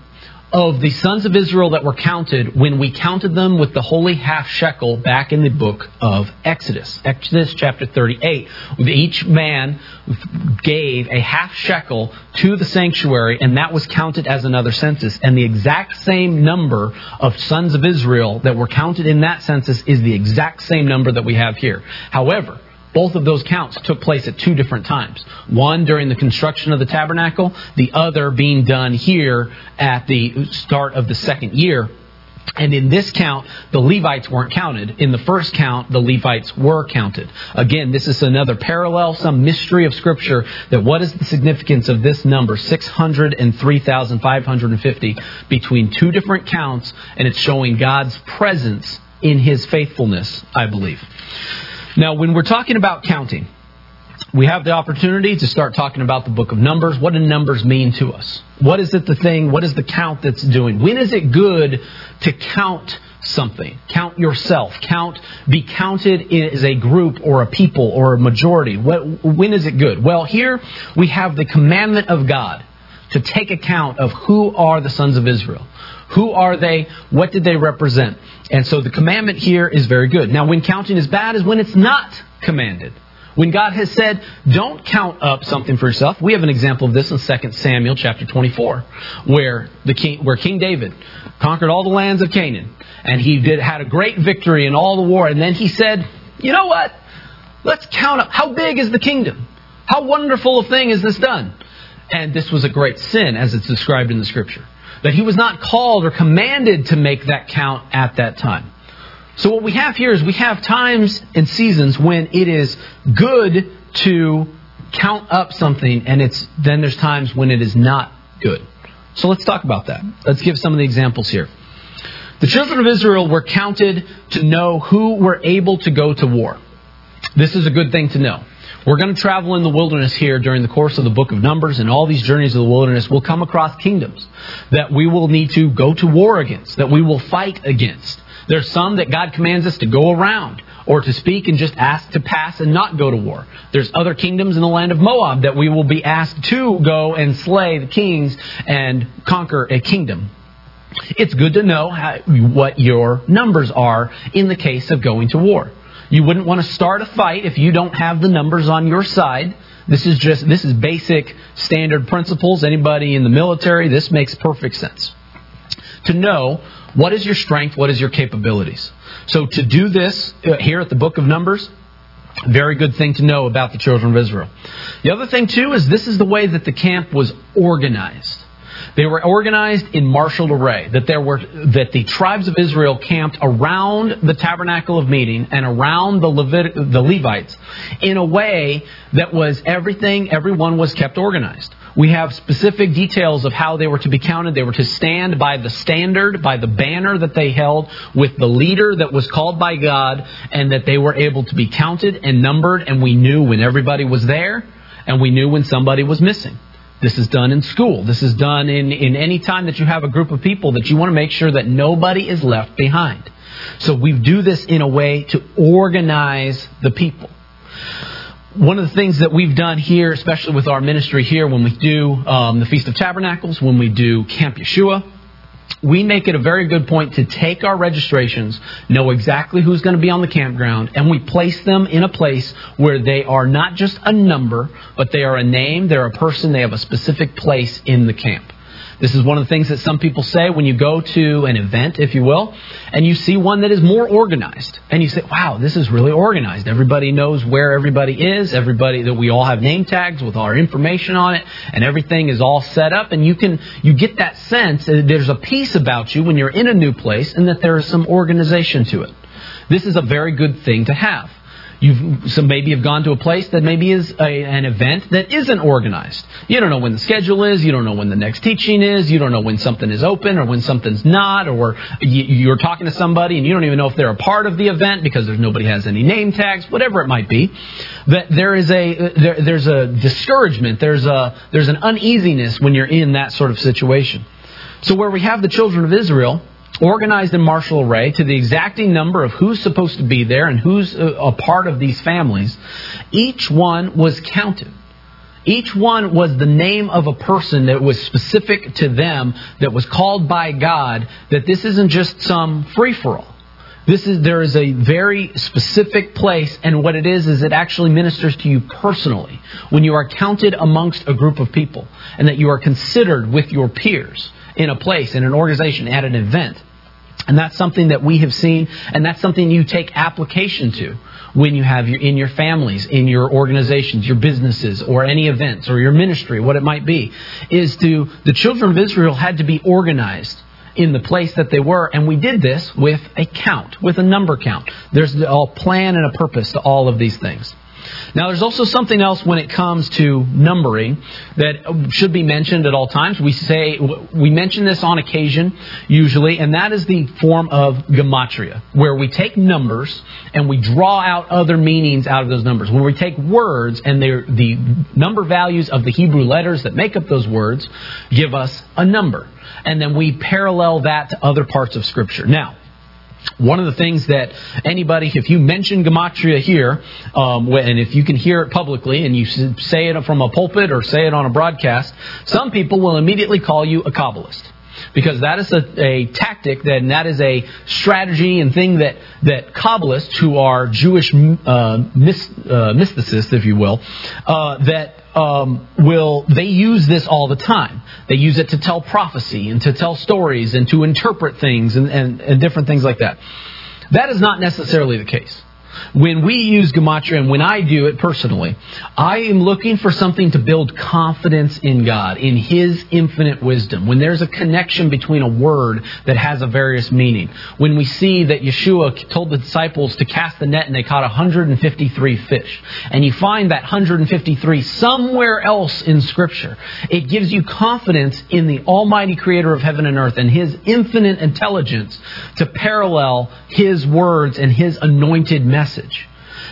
[0.57, 4.15] of the sons of Israel that were counted when we counted them with the holy
[4.15, 6.99] half shekel back in the book of Exodus.
[7.05, 8.49] Exodus chapter 38.
[8.79, 9.79] Each man
[10.63, 15.19] gave a half shekel to the sanctuary, and that was counted as another census.
[15.23, 19.83] And the exact same number of sons of Israel that were counted in that census
[19.83, 21.81] is the exact same number that we have here.
[22.11, 22.59] However,
[22.97, 25.23] both of those counts took place at two different times.
[25.49, 30.95] One during the construction of the tabernacle, the other being done here at the start
[30.95, 31.91] of the second year.
[32.57, 34.99] And in this count, the Levites weren't counted.
[34.99, 37.31] In the first count, the Levites were counted.
[37.55, 42.03] Again, this is another parallel, some mystery of Scripture that what is the significance of
[42.03, 45.17] this number, 603,550,
[45.51, 51.05] between two different counts, and it's showing God's presence in His faithfulness, I believe.
[51.97, 53.47] Now, when we're talking about counting,
[54.35, 56.99] we have the opportunity to start talking about the book of Numbers.
[56.99, 58.43] What do numbers mean to us?
[58.61, 59.51] What is it the thing?
[59.51, 60.79] What is the count that's doing?
[60.79, 61.81] When is it good
[62.21, 63.79] to count something?
[63.89, 64.75] Count yourself.
[64.83, 65.19] Count,
[65.49, 68.77] be counted as a group or a people or a majority.
[68.77, 70.05] What, when is it good?
[70.05, 70.61] Well, here
[70.97, 72.63] we have the commandment of God
[73.13, 75.67] to take account of who are the sons of Israel.
[76.11, 76.89] Who are they?
[77.11, 78.19] What did they represent?
[78.51, 80.31] And so the commandment here is very good.
[80.31, 82.93] Now, when counting is bad is when it's not commanded.
[83.35, 86.23] When God has said, don't count up something for yourself.
[86.23, 88.85] We have an example of this in 2 Samuel chapter 24,
[89.27, 90.95] where, the king, where King David
[91.39, 92.75] conquered all the lands of Canaan.
[93.05, 95.29] And he did, had a great victory in all the war.
[95.29, 96.95] And then he said, you know what?
[97.63, 98.31] Let's count up.
[98.31, 99.47] How big is the kingdom?
[99.85, 101.53] How wonderful a thing is this done?
[102.11, 104.65] And this was a great sin, as it's described in the scripture
[105.03, 108.73] that he was not called or commanded to make that count at that time.
[109.37, 112.77] So what we have here is we have times and seasons when it is
[113.15, 114.47] good to
[114.93, 118.67] count up something and it's then there's times when it is not good.
[119.15, 120.03] So let's talk about that.
[120.25, 121.49] Let's give some of the examples here.
[122.41, 126.59] The children of Israel were counted to know who were able to go to war.
[127.35, 128.45] This is a good thing to know.
[128.87, 131.43] We're going to travel in the wilderness here during the course of the book of
[131.43, 134.25] Numbers, and all these journeys of the wilderness We'll come across kingdoms
[134.71, 138.23] that we will need to go to war against, that we will fight against.
[138.47, 142.09] There's some that God commands us to go around or to speak and just ask
[142.13, 143.45] to pass and not go to war.
[143.73, 147.17] There's other kingdoms in the land of Moab that we will be asked to go
[147.17, 148.37] and slay the kings
[148.69, 150.31] and conquer a kingdom.
[151.17, 155.39] It's good to know how, what your numbers are in the case of going to
[155.39, 155.73] war.
[156.11, 159.05] You wouldn't want to start a fight if you don't have the numbers on your
[159.05, 159.57] side.
[159.89, 162.65] This is just this is basic standard principles.
[162.65, 165.15] Anybody in the military, this makes perfect sense.
[166.05, 166.61] To know
[166.97, 167.77] What is your strength?
[167.77, 168.91] What is your capabilities?
[169.27, 171.69] So to do this uh, here at the book of Numbers,
[172.49, 174.49] very good thing to know about the children of Israel.
[175.03, 178.43] The other thing too is this is the way that the camp was organized.
[178.97, 180.89] They were organized in martial array.
[180.89, 185.67] That there were that the tribes of Israel camped around the tabernacle of meeting and
[185.67, 187.57] around the Levit- the Levites
[188.01, 188.83] in a way
[189.13, 190.33] that was everything.
[190.33, 191.75] Everyone was kept organized.
[191.95, 194.55] We have specific details of how they were to be counted.
[194.55, 198.47] They were to stand by the standard, by the banner that they held, with the
[198.47, 202.43] leader that was called by God, and that they were able to be counted and
[202.43, 204.65] numbered, and we knew when everybody was there,
[205.07, 206.59] and we knew when somebody was missing.
[207.01, 208.05] This is done in school.
[208.05, 210.89] This is done in, in any time that you have a group of people that
[210.89, 213.31] you want to make sure that nobody is left behind.
[213.81, 217.31] So we do this in a way to organize the people
[218.57, 221.71] one of the things that we've done here, especially with our ministry here, when we
[221.77, 225.05] do um, the Feast of Tabernacles, when we do Camp Yeshua,
[225.83, 228.59] we make it a very good point to take our registrations,
[228.89, 232.09] know exactly who's going to be on the campground, and we place them in a
[232.09, 236.13] place where they are not just a number, but they are a name, they're a
[236.13, 238.53] person, they have a specific place in the camp.
[238.99, 241.57] This is one of the things that some people say when you go to an
[241.57, 242.55] event, if you will,
[242.93, 244.79] and you see one that is more organized.
[244.91, 246.67] And you say, wow, this is really organized.
[246.67, 251.15] Everybody knows where everybody is, everybody that we all have name tags with our information
[251.15, 251.45] on it,
[251.75, 253.13] and everything is all set up.
[253.13, 256.49] And you can, you get that sense that there's a piece about you when you're
[256.49, 259.13] in a new place and that there is some organization to it.
[259.69, 261.31] This is a very good thing to have.
[261.79, 265.61] You've maybe have gone to a place that maybe is a, an event that isn't
[265.61, 266.25] organized.
[266.49, 267.65] You don't know when the schedule is.
[267.65, 269.11] You don't know when the next teaching is.
[269.11, 271.49] You don't know when something is open or when something's not.
[271.49, 274.47] Or you, you're talking to somebody and you don't even know if they're a part
[274.47, 276.71] of the event because there's nobody has any name tags.
[276.71, 277.53] Whatever it might be,
[278.07, 280.81] that there is a there, there's a discouragement.
[280.81, 284.25] There's a there's an uneasiness when you're in that sort of situation.
[284.83, 286.43] So where we have the children of Israel
[286.81, 290.59] organized in martial array to the exacting number of who's supposed to be there and
[290.61, 292.57] who's a, a part of these families,
[293.11, 294.73] each one was counted.
[295.45, 299.87] Each one was the name of a person that was specific to them, that was
[299.87, 303.37] called by God, that this isn't just some free for all.
[303.87, 307.91] This is, there is a very specific place, and what it is, is it actually
[307.91, 311.87] ministers to you personally when you are counted amongst a group of people,
[312.19, 316.05] and that you are considered with your peers in a place, in an organization, at
[316.05, 316.61] an event.
[317.27, 320.97] And that's something that we have seen, and that's something you take application to
[321.35, 325.69] when you have your, in your families, in your organizations, your businesses, or any events,
[325.69, 327.13] or your ministry, what it might be,
[327.51, 330.41] is to, the children of Israel had to be organized
[330.77, 334.03] in the place that they were, and we did this with a count, with a
[334.03, 334.71] number count.
[334.93, 337.55] There's a plan and a purpose to all of these things.
[338.15, 341.03] Now, there's also something else when it comes to numbering
[341.37, 343.21] that should be mentioned at all times.
[343.21, 345.57] We say we mention this on occasion,
[345.89, 350.03] usually, and that is the form of gematria, where we take numbers
[350.35, 352.71] and we draw out other meanings out of those numbers.
[352.71, 357.07] When we take words and the number values of the Hebrew letters that make up
[357.09, 357.69] those words
[358.11, 359.29] give us a number,
[359.65, 362.27] and then we parallel that to other parts of Scripture.
[362.27, 362.57] Now.
[363.39, 364.33] One of the things that
[364.65, 366.83] anybody, if you mention gematria here,
[367.15, 370.73] um, and if you can hear it publicly and you say it from a pulpit
[370.73, 371.93] or say it on a broadcast,
[372.25, 374.43] some people will immediately call you a Kabbalist.
[374.95, 378.97] Because that is a, a tactic, that, and that is a strategy and thing that,
[379.23, 383.81] that Kabbalists, who are Jewish uh, uh, mysticists, if you will,
[384.27, 387.83] uh, that um, will they use this all the time.
[388.09, 391.89] They use it to tell prophecy and to tell stories and to interpret things and,
[391.89, 393.19] and, and different things like that.
[393.93, 395.43] That is not necessarily the case.
[395.93, 398.57] When we use gematria, and when I do it personally,
[398.97, 403.87] I am looking for something to build confidence in God, in His infinite wisdom.
[403.87, 407.31] When there's a connection between a word that has a various meaning.
[407.59, 411.03] When we see that Yeshua told the disciples to cast the net and they caught
[411.03, 416.57] 153 fish, and you find that 153 somewhere else in Scripture,
[416.91, 421.19] it gives you confidence in the Almighty Creator of heaven and earth and His infinite
[421.19, 421.99] intelligence
[422.37, 425.66] to parallel His words and His anointed message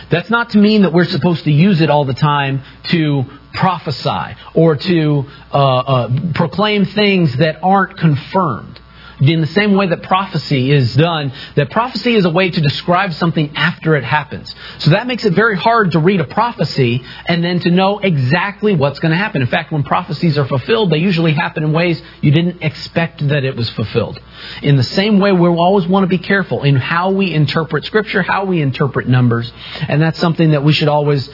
[0.09, 4.35] That's not to mean that we're supposed to use it all the time to prophesy
[4.53, 8.74] or to uh, uh, proclaim things that aren't confirmed
[9.19, 13.13] in the same way that prophecy is done, that prophecy is a way to describe
[13.13, 14.53] something after it happens.
[14.79, 18.75] So that makes it very hard to read a prophecy and then to know exactly
[18.75, 19.41] what's going to happen.
[19.41, 23.43] In fact, when prophecies are fulfilled, they usually happen in ways you didn't expect that
[23.43, 24.19] it was fulfilled.
[24.61, 28.21] In the same way, we always want to be careful in how we interpret Scripture,
[28.21, 29.51] how we interpret numbers,
[29.87, 31.29] and that's something that we should always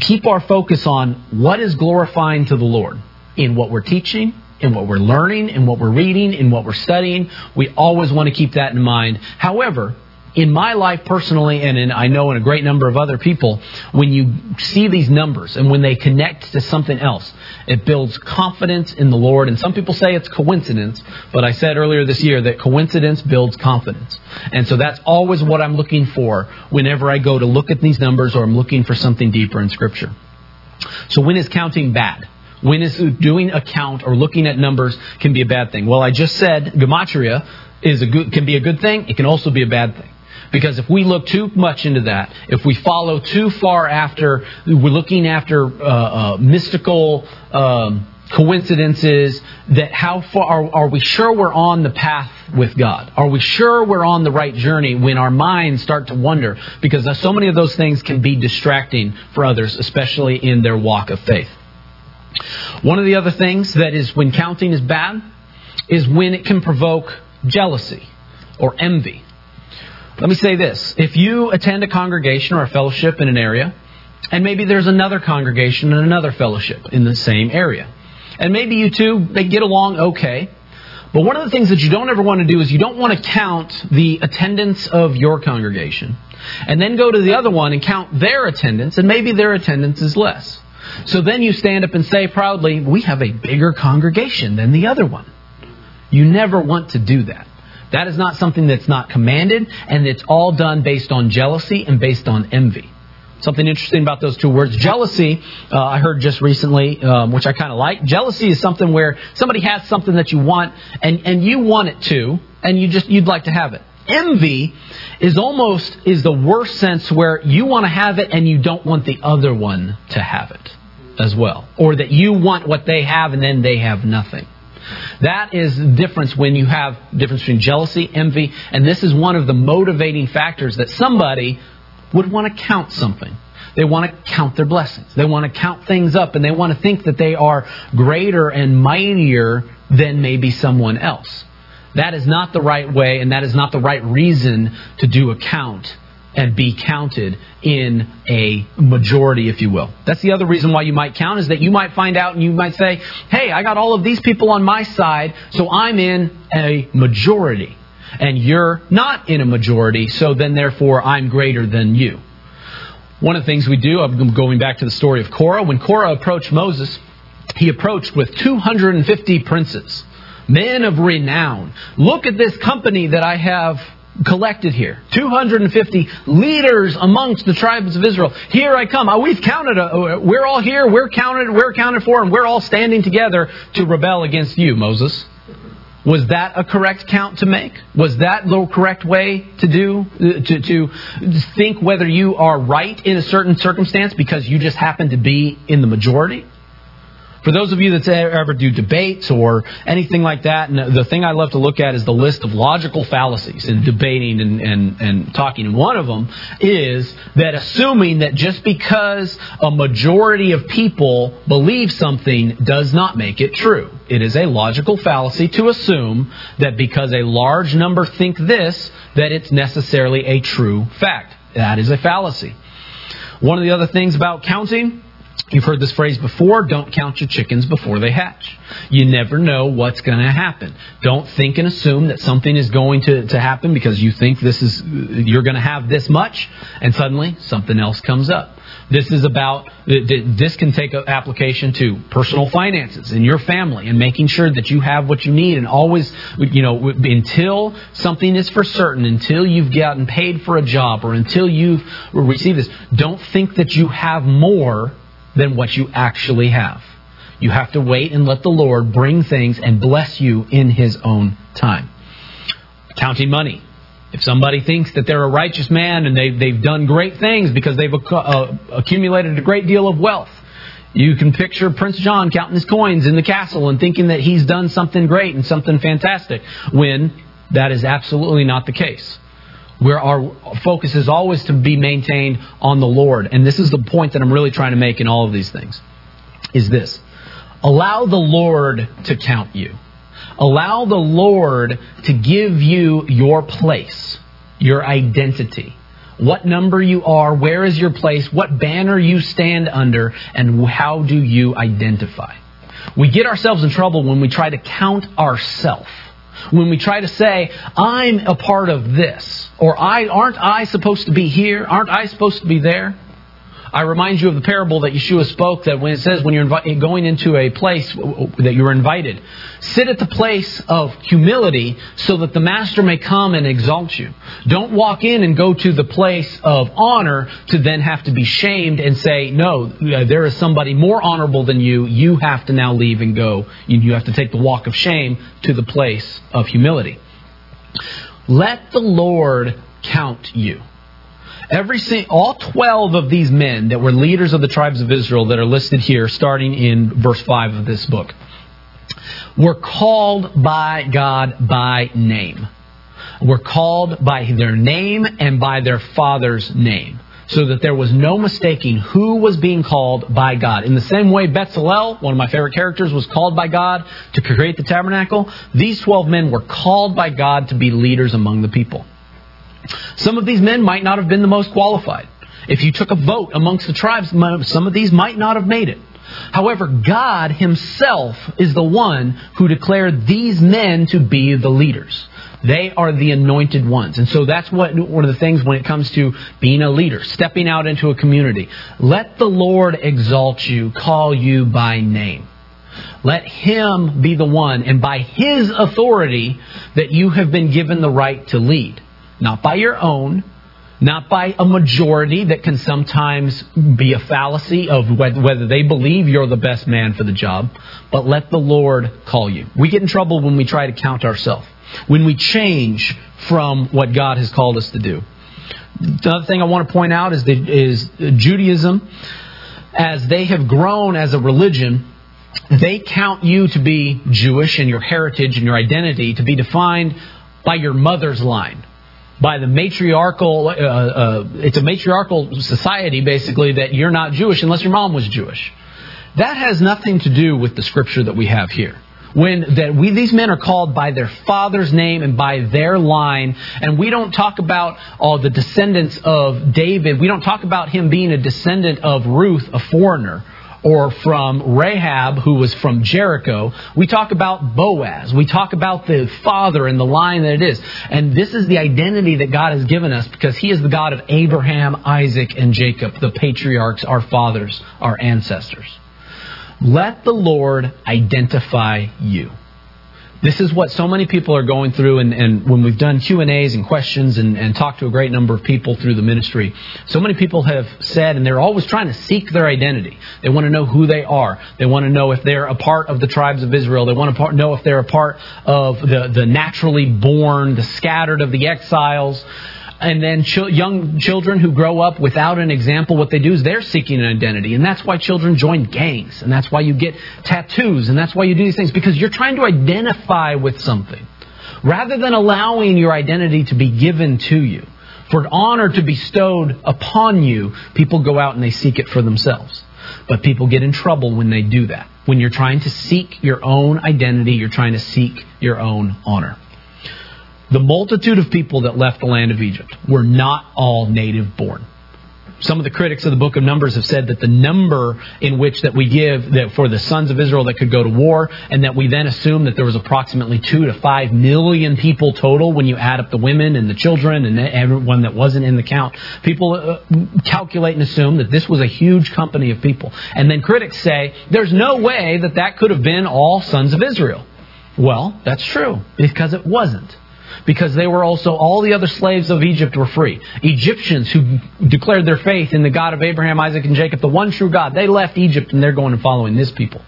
[0.00, 2.98] keep our focus on what is glorifying to the Lord
[3.36, 6.72] in what we're teaching in what we're learning, in what we're reading, in what we're
[6.72, 7.30] studying.
[7.54, 9.18] We always want to keep that in mind.
[9.18, 9.94] However,
[10.34, 13.60] in my life personally, and in, I know in a great number of other people,
[13.92, 17.32] when you see these numbers and when they connect to something else,
[17.68, 19.48] it builds confidence in the Lord.
[19.48, 21.00] And some people say it's coincidence,
[21.32, 24.18] but I said earlier this year that coincidence builds confidence.
[24.52, 28.00] And so that's always what I'm looking for whenever I go to look at these
[28.00, 30.10] numbers or I'm looking for something deeper in Scripture.
[31.10, 32.28] So when is counting bad?
[32.64, 35.84] When is doing a count or looking at numbers can be a bad thing?
[35.84, 37.46] Well, I just said gematria
[37.82, 39.06] is a good, can be a good thing.
[39.10, 40.08] It can also be a bad thing.
[40.50, 44.88] Because if we look too much into that, if we follow too far after, we're
[44.88, 51.52] looking after uh, uh, mystical um, coincidences, that how far are, are we sure we're
[51.52, 53.12] on the path with God?
[53.14, 56.56] Are we sure we're on the right journey when our minds start to wonder?
[56.80, 61.10] Because so many of those things can be distracting for others, especially in their walk
[61.10, 61.50] of faith.
[62.82, 65.22] One of the other things that is when counting is bad
[65.88, 67.12] is when it can provoke
[67.46, 68.08] jealousy
[68.58, 69.22] or envy.
[70.18, 70.94] Let me say this.
[70.96, 73.74] If you attend a congregation or a fellowship in an area,
[74.30, 77.92] and maybe there's another congregation and another fellowship in the same area,
[78.38, 80.50] and maybe you two, they get along okay,
[81.12, 82.96] but one of the things that you don't ever want to do is you don't
[82.96, 86.16] want to count the attendance of your congregation,
[86.66, 90.00] and then go to the other one and count their attendance, and maybe their attendance
[90.00, 90.60] is less.
[91.06, 94.86] So then you stand up and say proudly, We have a bigger congregation than the
[94.88, 95.30] other one.
[96.10, 97.46] You never want to do that.
[97.92, 102.00] That is not something that's not commanded, and it's all done based on jealousy and
[102.00, 102.90] based on envy.
[103.40, 104.76] Something interesting about those two words.
[104.76, 108.02] Jealousy, uh, I heard just recently, um, which I kind of like.
[108.02, 112.00] Jealousy is something where somebody has something that you want, and, and you want it
[112.00, 113.82] too, and you just you'd like to have it.
[114.06, 114.74] Envy
[115.20, 118.84] is almost is the worst sense where you want to have it and you don't
[118.84, 120.76] want the other one to have it
[121.18, 124.46] as well, or that you want what they have and then they have nothing.
[125.20, 129.36] That is the difference when you have difference between jealousy, envy, and this is one
[129.36, 131.58] of the motivating factors that somebody
[132.12, 133.34] would want to count something.
[133.76, 135.14] They want to count their blessings.
[135.14, 138.48] They want to count things up and they want to think that they are greater
[138.48, 141.44] and mightier than maybe someone else.
[141.94, 145.30] That is not the right way and that is not the right reason to do
[145.30, 145.96] a count
[146.36, 149.90] and be counted in a majority, if you will.
[150.04, 152.42] That's the other reason why you might count is that you might find out and
[152.42, 152.96] you might say,
[153.28, 157.76] hey, I got all of these people on my side, so I'm in a majority.
[158.18, 162.20] And you're not in a majority, so then therefore I'm greater than you.
[163.20, 165.62] One of the things we do, I'm going back to the story of Korah.
[165.62, 166.98] When Korah approached Moses,
[167.56, 170.04] he approached with 250 princes,
[170.48, 171.72] men of renown.
[171.96, 173.80] Look at this company that I have
[174.24, 178.30] collected here 250 leaders amongst the tribes of Israel.
[178.50, 179.08] Here I come.
[179.08, 179.78] Oh, we've counted.
[179.78, 180.88] Uh, we're all here.
[180.88, 181.50] We're counted.
[181.50, 185.26] We're counted for, and we're all standing together to rebel against you, Moses.
[186.04, 187.72] Was that a correct count to make?
[187.94, 190.88] Was that the correct way to do uh, to, to
[191.56, 195.58] think whether you are right in a certain circumstance because you just happen to be
[195.66, 196.44] in the majority?
[197.44, 201.24] For those of you that ever do debates or anything like that, and the thing
[201.24, 205.00] I love to look at is the list of logical fallacies in debating and, and,
[205.00, 205.66] and talking.
[205.66, 206.30] And one of them
[206.60, 213.42] is that assuming that just because a majority of people believe something does not make
[213.42, 213.90] it true.
[214.08, 219.32] It is a logical fallacy to assume that because a large number think this, that
[219.32, 221.34] it's necessarily a true fact.
[221.54, 222.54] That is a fallacy.
[223.40, 225.03] One of the other things about counting
[225.50, 228.58] You've heard this phrase before don't count your chickens before they hatch.
[228.88, 230.74] You never know what's going to happen.
[231.02, 234.62] Don't think and assume that something is going to, to happen because you think this
[234.62, 236.48] is you're going to have this much
[236.80, 238.58] and suddenly something else comes up.
[238.90, 244.28] This is about this can take application to personal finances in your family and making
[244.28, 248.64] sure that you have what you need and always you know until something is for
[248.64, 251.82] certain until you've gotten paid for a job or until you've
[252.12, 254.92] received this don't think that you have more
[255.36, 256.82] than what you actually have.
[257.40, 260.96] You have to wait and let the Lord bring things and bless you in His
[260.98, 261.90] own time.
[262.96, 263.62] Counting money.
[264.12, 267.76] If somebody thinks that they're a righteous man and they've, they've done great things because
[267.76, 270.30] they've uh, accumulated a great deal of wealth,
[270.92, 274.46] you can picture Prince John counting his coins in the castle and thinking that he's
[274.46, 277.12] done something great and something fantastic when
[277.50, 279.18] that is absolutely not the case
[279.78, 283.28] where our focus is always to be maintained on the Lord.
[283.32, 285.50] And this is the point that I'm really trying to make in all of these
[285.50, 285.80] things
[286.52, 287.00] is this.
[287.62, 289.74] Allow the Lord to count you.
[290.38, 294.18] Allow the Lord to give you your place,
[294.58, 295.74] your identity.
[296.18, 301.02] What number you are, where is your place, what banner you stand under, and how
[301.02, 302.36] do you identify.
[302.96, 305.88] We get ourselves in trouble when we try to count ourselves.
[306.50, 311.06] When we try to say, I'm a part of this, or I aren't I supposed
[311.06, 311.64] to be here?
[311.64, 312.96] Aren't I supposed to be there?
[313.74, 316.46] I remind you of the parable that Yeshua spoke that when it says when you're
[316.46, 319.20] invi- going into a place that you're invited,
[319.58, 324.14] sit at the place of humility so that the master may come and exalt you.
[324.46, 328.22] Don't walk in and go to the place of honor to then have to be
[328.22, 331.84] shamed and say, no, uh, there is somebody more honorable than you.
[331.86, 333.46] You have to now leave and go.
[333.66, 337.00] You you have to take the walk of shame to the place of humility.
[338.28, 340.62] Let the Lord count you.
[341.50, 345.38] Every all 12 of these men that were leaders of the tribes of Israel that
[345.38, 348.14] are listed here, starting in verse 5 of this book,
[349.36, 352.48] were called by God by name.
[353.20, 357.00] Were called by their name and by their father's name.
[357.26, 360.64] So that there was no mistaking who was being called by God.
[360.64, 364.20] In the same way, Bezalel, one of my favorite characters, was called by God to
[364.20, 368.48] create the tabernacle, these 12 men were called by God to be leaders among the
[368.48, 368.84] people.
[369.96, 372.08] Some of these men might not have been the most qualified.
[372.48, 375.68] If you took a vote amongst the tribes, some of these might not have made
[375.68, 375.78] it.
[376.32, 382.08] However, God Himself is the one who declared these men to be the leaders.
[382.42, 383.98] They are the anointed ones.
[383.98, 387.02] And so that's what one of the things when it comes to being a leader,
[387.02, 388.50] stepping out into a community.
[388.78, 392.28] Let the Lord exalt you, call you by name.
[393.02, 396.38] Let Him be the one, and by His authority,
[396.74, 398.82] that you have been given the right to lead
[399.24, 400.22] not by your own,
[400.80, 406.26] not by a majority that can sometimes be a fallacy of whether they believe you're
[406.26, 407.48] the best man for the job,
[407.90, 409.46] but let the Lord call you.
[409.56, 411.46] We get in trouble when we try to count ourselves,
[411.86, 412.94] when we change
[413.26, 415.02] from what God has called us to do.
[415.80, 418.86] The other thing I want to point out is, that, is Judaism,
[419.72, 421.90] as they have grown as a religion,
[422.50, 426.94] they count you to be Jewish and your heritage and your identity to be defined
[427.42, 428.66] by your mother's line
[429.20, 434.62] by the matriarchal, uh, uh, it's a matriarchal society basically that you're not Jewish unless
[434.62, 435.52] your mom was Jewish.
[436.16, 438.80] That has nothing to do with the scripture that we have here.
[439.14, 443.36] When that we these men are called by their father's name and by their line,
[443.60, 446.98] and we don't talk about all the descendants of David.
[446.98, 450.24] We don't talk about him being a descendant of Ruth, a foreigner
[450.64, 453.52] or from Rahab, who was from Jericho.
[453.76, 455.12] We talk about Boaz.
[455.12, 457.62] We talk about the father and the line that it is.
[457.90, 460.94] And this is the identity that God has given us because He is the God
[460.94, 465.78] of Abraham, Isaac, and Jacob, the patriarchs, our fathers, our ancestors.
[466.60, 469.30] Let the Lord identify you.
[470.24, 473.20] This is what so many people are going through, and, and when we've done Q
[473.20, 476.02] and A's and questions and, and talked to a great number of people through the
[476.02, 476.54] ministry,
[476.86, 479.98] so many people have said, and they're always trying to seek their identity.
[480.22, 481.38] They want to know who they are.
[481.58, 483.84] They want to know if they're a part of the tribes of Israel.
[483.84, 488.22] They want to know if they're a part of the, the naturally born, the scattered
[488.22, 489.22] of the exiles
[489.80, 493.42] and then ch- young children who grow up without an example, what they do is
[493.42, 494.54] they're seeking an identity.
[494.54, 496.22] And that's why children join gangs.
[496.22, 496.94] And that's why you get
[497.24, 497.88] tattoos.
[497.88, 498.70] And that's why you do these things.
[498.70, 501.06] Because you're trying to identify with something.
[501.62, 504.66] Rather than allowing your identity to be given to you.
[505.10, 509.02] For honor to be bestowed upon you, people go out and they seek it for
[509.02, 509.62] themselves.
[510.08, 511.88] But people get in trouble when they do that.
[512.06, 516.38] When you're trying to seek your own identity, you're trying to seek your own honor.
[517.54, 521.64] The multitude of people that left the land of Egypt were not all native born.
[522.40, 525.38] Some of the critics of the book of Numbers have said that the number in
[525.38, 528.28] which that we give that for the sons of Israel that could go to war,
[528.50, 532.52] and that we then assume that there was approximately two to five million people total
[532.52, 535.62] when you add up the women and the children and everyone that wasn't in the
[535.62, 535.94] count.
[536.24, 536.80] People uh,
[537.22, 539.92] calculate and assume that this was a huge company of people.
[540.16, 543.80] And then critics say there's no way that that could have been all sons of
[543.80, 544.26] Israel.
[544.76, 546.96] Well, that's true because it wasn't
[547.44, 550.20] because they were also all the other slaves of Egypt were free.
[550.42, 554.30] Egyptians who declared their faith in the God of Abraham, Isaac, and Jacob, the one
[554.30, 556.82] true God, they left Egypt and they're going and following this people.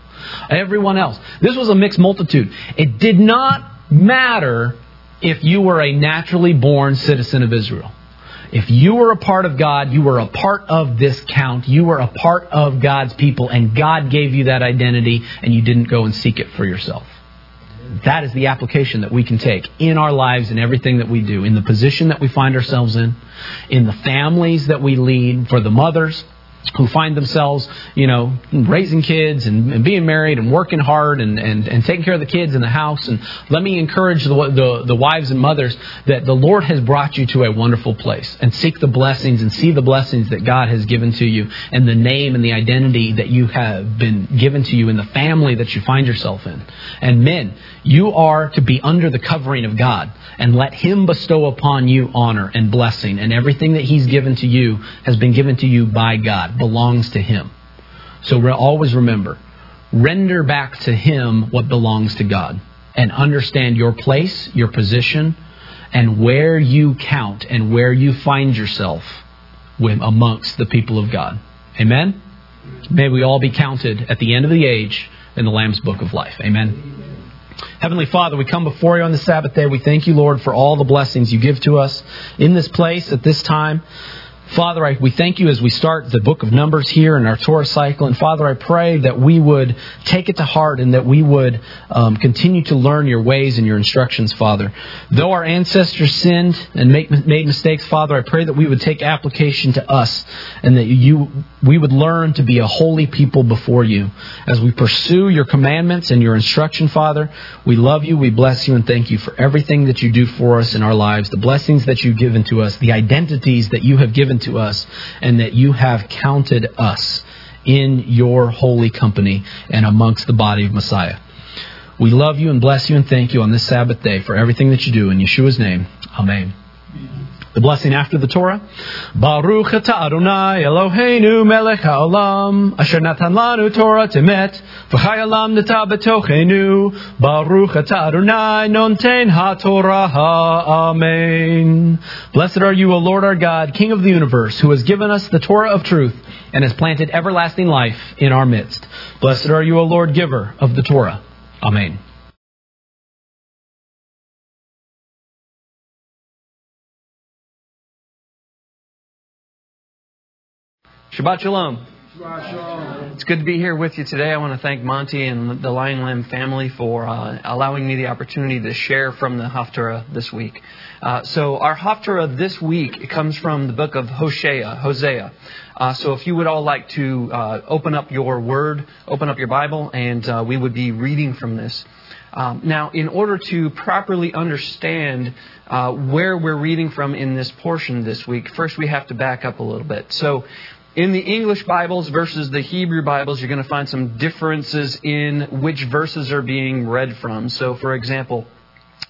[0.50, 1.18] Everyone else.
[1.40, 2.52] This was a mixed multitude.
[2.76, 4.76] It did not matter
[5.20, 7.92] if you were a naturally born citizen of Israel.
[8.52, 11.66] If you were a part of God, you were a part of this count.
[11.66, 15.62] You were a part of God's people, and God gave you that identity, and you
[15.62, 17.04] didn't go and seek it for yourself.
[18.04, 21.20] That is the application that we can take in our lives and everything that we
[21.20, 23.14] do, in the position that we find ourselves in,
[23.68, 26.24] in the families that we lead, for the mothers,
[26.76, 31.38] who find themselves, you know, raising kids and, and being married and working hard and,
[31.38, 33.06] and, and taking care of the kids in the house.
[33.08, 37.16] And let me encourage the, the, the wives and mothers that the Lord has brought
[37.16, 40.68] you to a wonderful place and seek the blessings and see the blessings that God
[40.68, 44.62] has given to you and the name and the identity that you have been given
[44.64, 46.62] to you in the family that you find yourself in.
[47.00, 51.46] And men, you are to be under the covering of God and let Him bestow
[51.46, 53.18] upon you honor and blessing.
[53.18, 57.10] And everything that He's given to you has been given to you by God, belongs
[57.10, 57.50] to Him.
[58.22, 59.38] So re- always remember
[59.92, 62.60] render back to Him what belongs to God
[62.94, 65.36] and understand your place, your position,
[65.92, 69.04] and where you count and where you find yourself
[69.78, 71.38] amongst the people of God.
[71.80, 72.20] Amen?
[72.90, 76.00] May we all be counted at the end of the age in the Lamb's Book
[76.00, 76.34] of Life.
[76.40, 77.06] Amen.
[77.78, 79.66] Heavenly Father, we come before you on the Sabbath day.
[79.66, 82.02] We thank you, Lord, for all the blessings you give to us
[82.38, 83.82] in this place at this time.
[84.50, 87.36] Father, I, we thank you as we start the book of Numbers here in our
[87.36, 88.06] Torah cycle.
[88.06, 91.60] And Father, I pray that we would take it to heart and that we would
[91.90, 94.72] um, continue to learn your ways and your instructions, Father.
[95.10, 99.02] Though our ancestors sinned and make, made mistakes, Father, I pray that we would take
[99.02, 100.24] application to us
[100.62, 101.28] and that you,
[101.64, 104.10] we would learn to be a holy people before you.
[104.46, 107.30] As we pursue your commandments and your instruction, Father,
[107.64, 110.60] we love you, we bless you, and thank you for everything that you do for
[110.60, 113.96] us in our lives, the blessings that you've given to us, the identities that you
[113.96, 114.86] have given to us,
[115.20, 117.22] and that you have counted us
[117.64, 121.18] in your holy company and amongst the body of Messiah.
[121.98, 124.70] We love you and bless you and thank you on this Sabbath day for everything
[124.70, 125.10] that you do.
[125.10, 125.86] In Yeshua's name,
[126.18, 126.52] Amen.
[127.56, 128.60] The blessing after the Torah.
[129.14, 137.18] Baruch atah Adonai Eloheinu melech haolam asher natan lanu Torat emet v'chai olam nata betochenu
[137.18, 141.98] Baruch atah Adonai noten ha-Torah ha-Amen.
[142.34, 145.26] Blessed are you, O Lord our God, King of the universe, who has given us
[145.28, 146.14] the Torah of truth
[146.52, 148.86] and has planted everlasting life in our midst.
[149.22, 151.22] Blessed are you, O Lord, giver of the Torah.
[151.62, 152.00] Amen.
[161.16, 161.78] Shabbat Shalom.
[163.14, 164.32] It's good to be here with you today.
[164.32, 168.08] I want to thank Monty and the Lion Lamb family for uh, allowing me the
[168.08, 170.60] opportunity to share from the Haftarah this week.
[171.00, 174.74] Uh, so our Haftarah this week it comes from the book of Hosea.
[174.74, 175.32] Hosea.
[175.74, 179.38] Uh, so if you would all like to uh, open up your Word, open up
[179.38, 181.82] your Bible, and uh, we would be reading from this.
[182.36, 185.32] Um, now, in order to properly understand
[185.68, 189.46] uh, where we're reading from in this portion this week, first we have to back
[189.46, 190.12] up a little bit.
[190.12, 190.44] So,
[190.96, 195.60] in the English Bibles versus the Hebrew Bibles, you're going to find some differences in
[195.60, 197.50] which verses are being read from.
[197.50, 198.46] So, for example,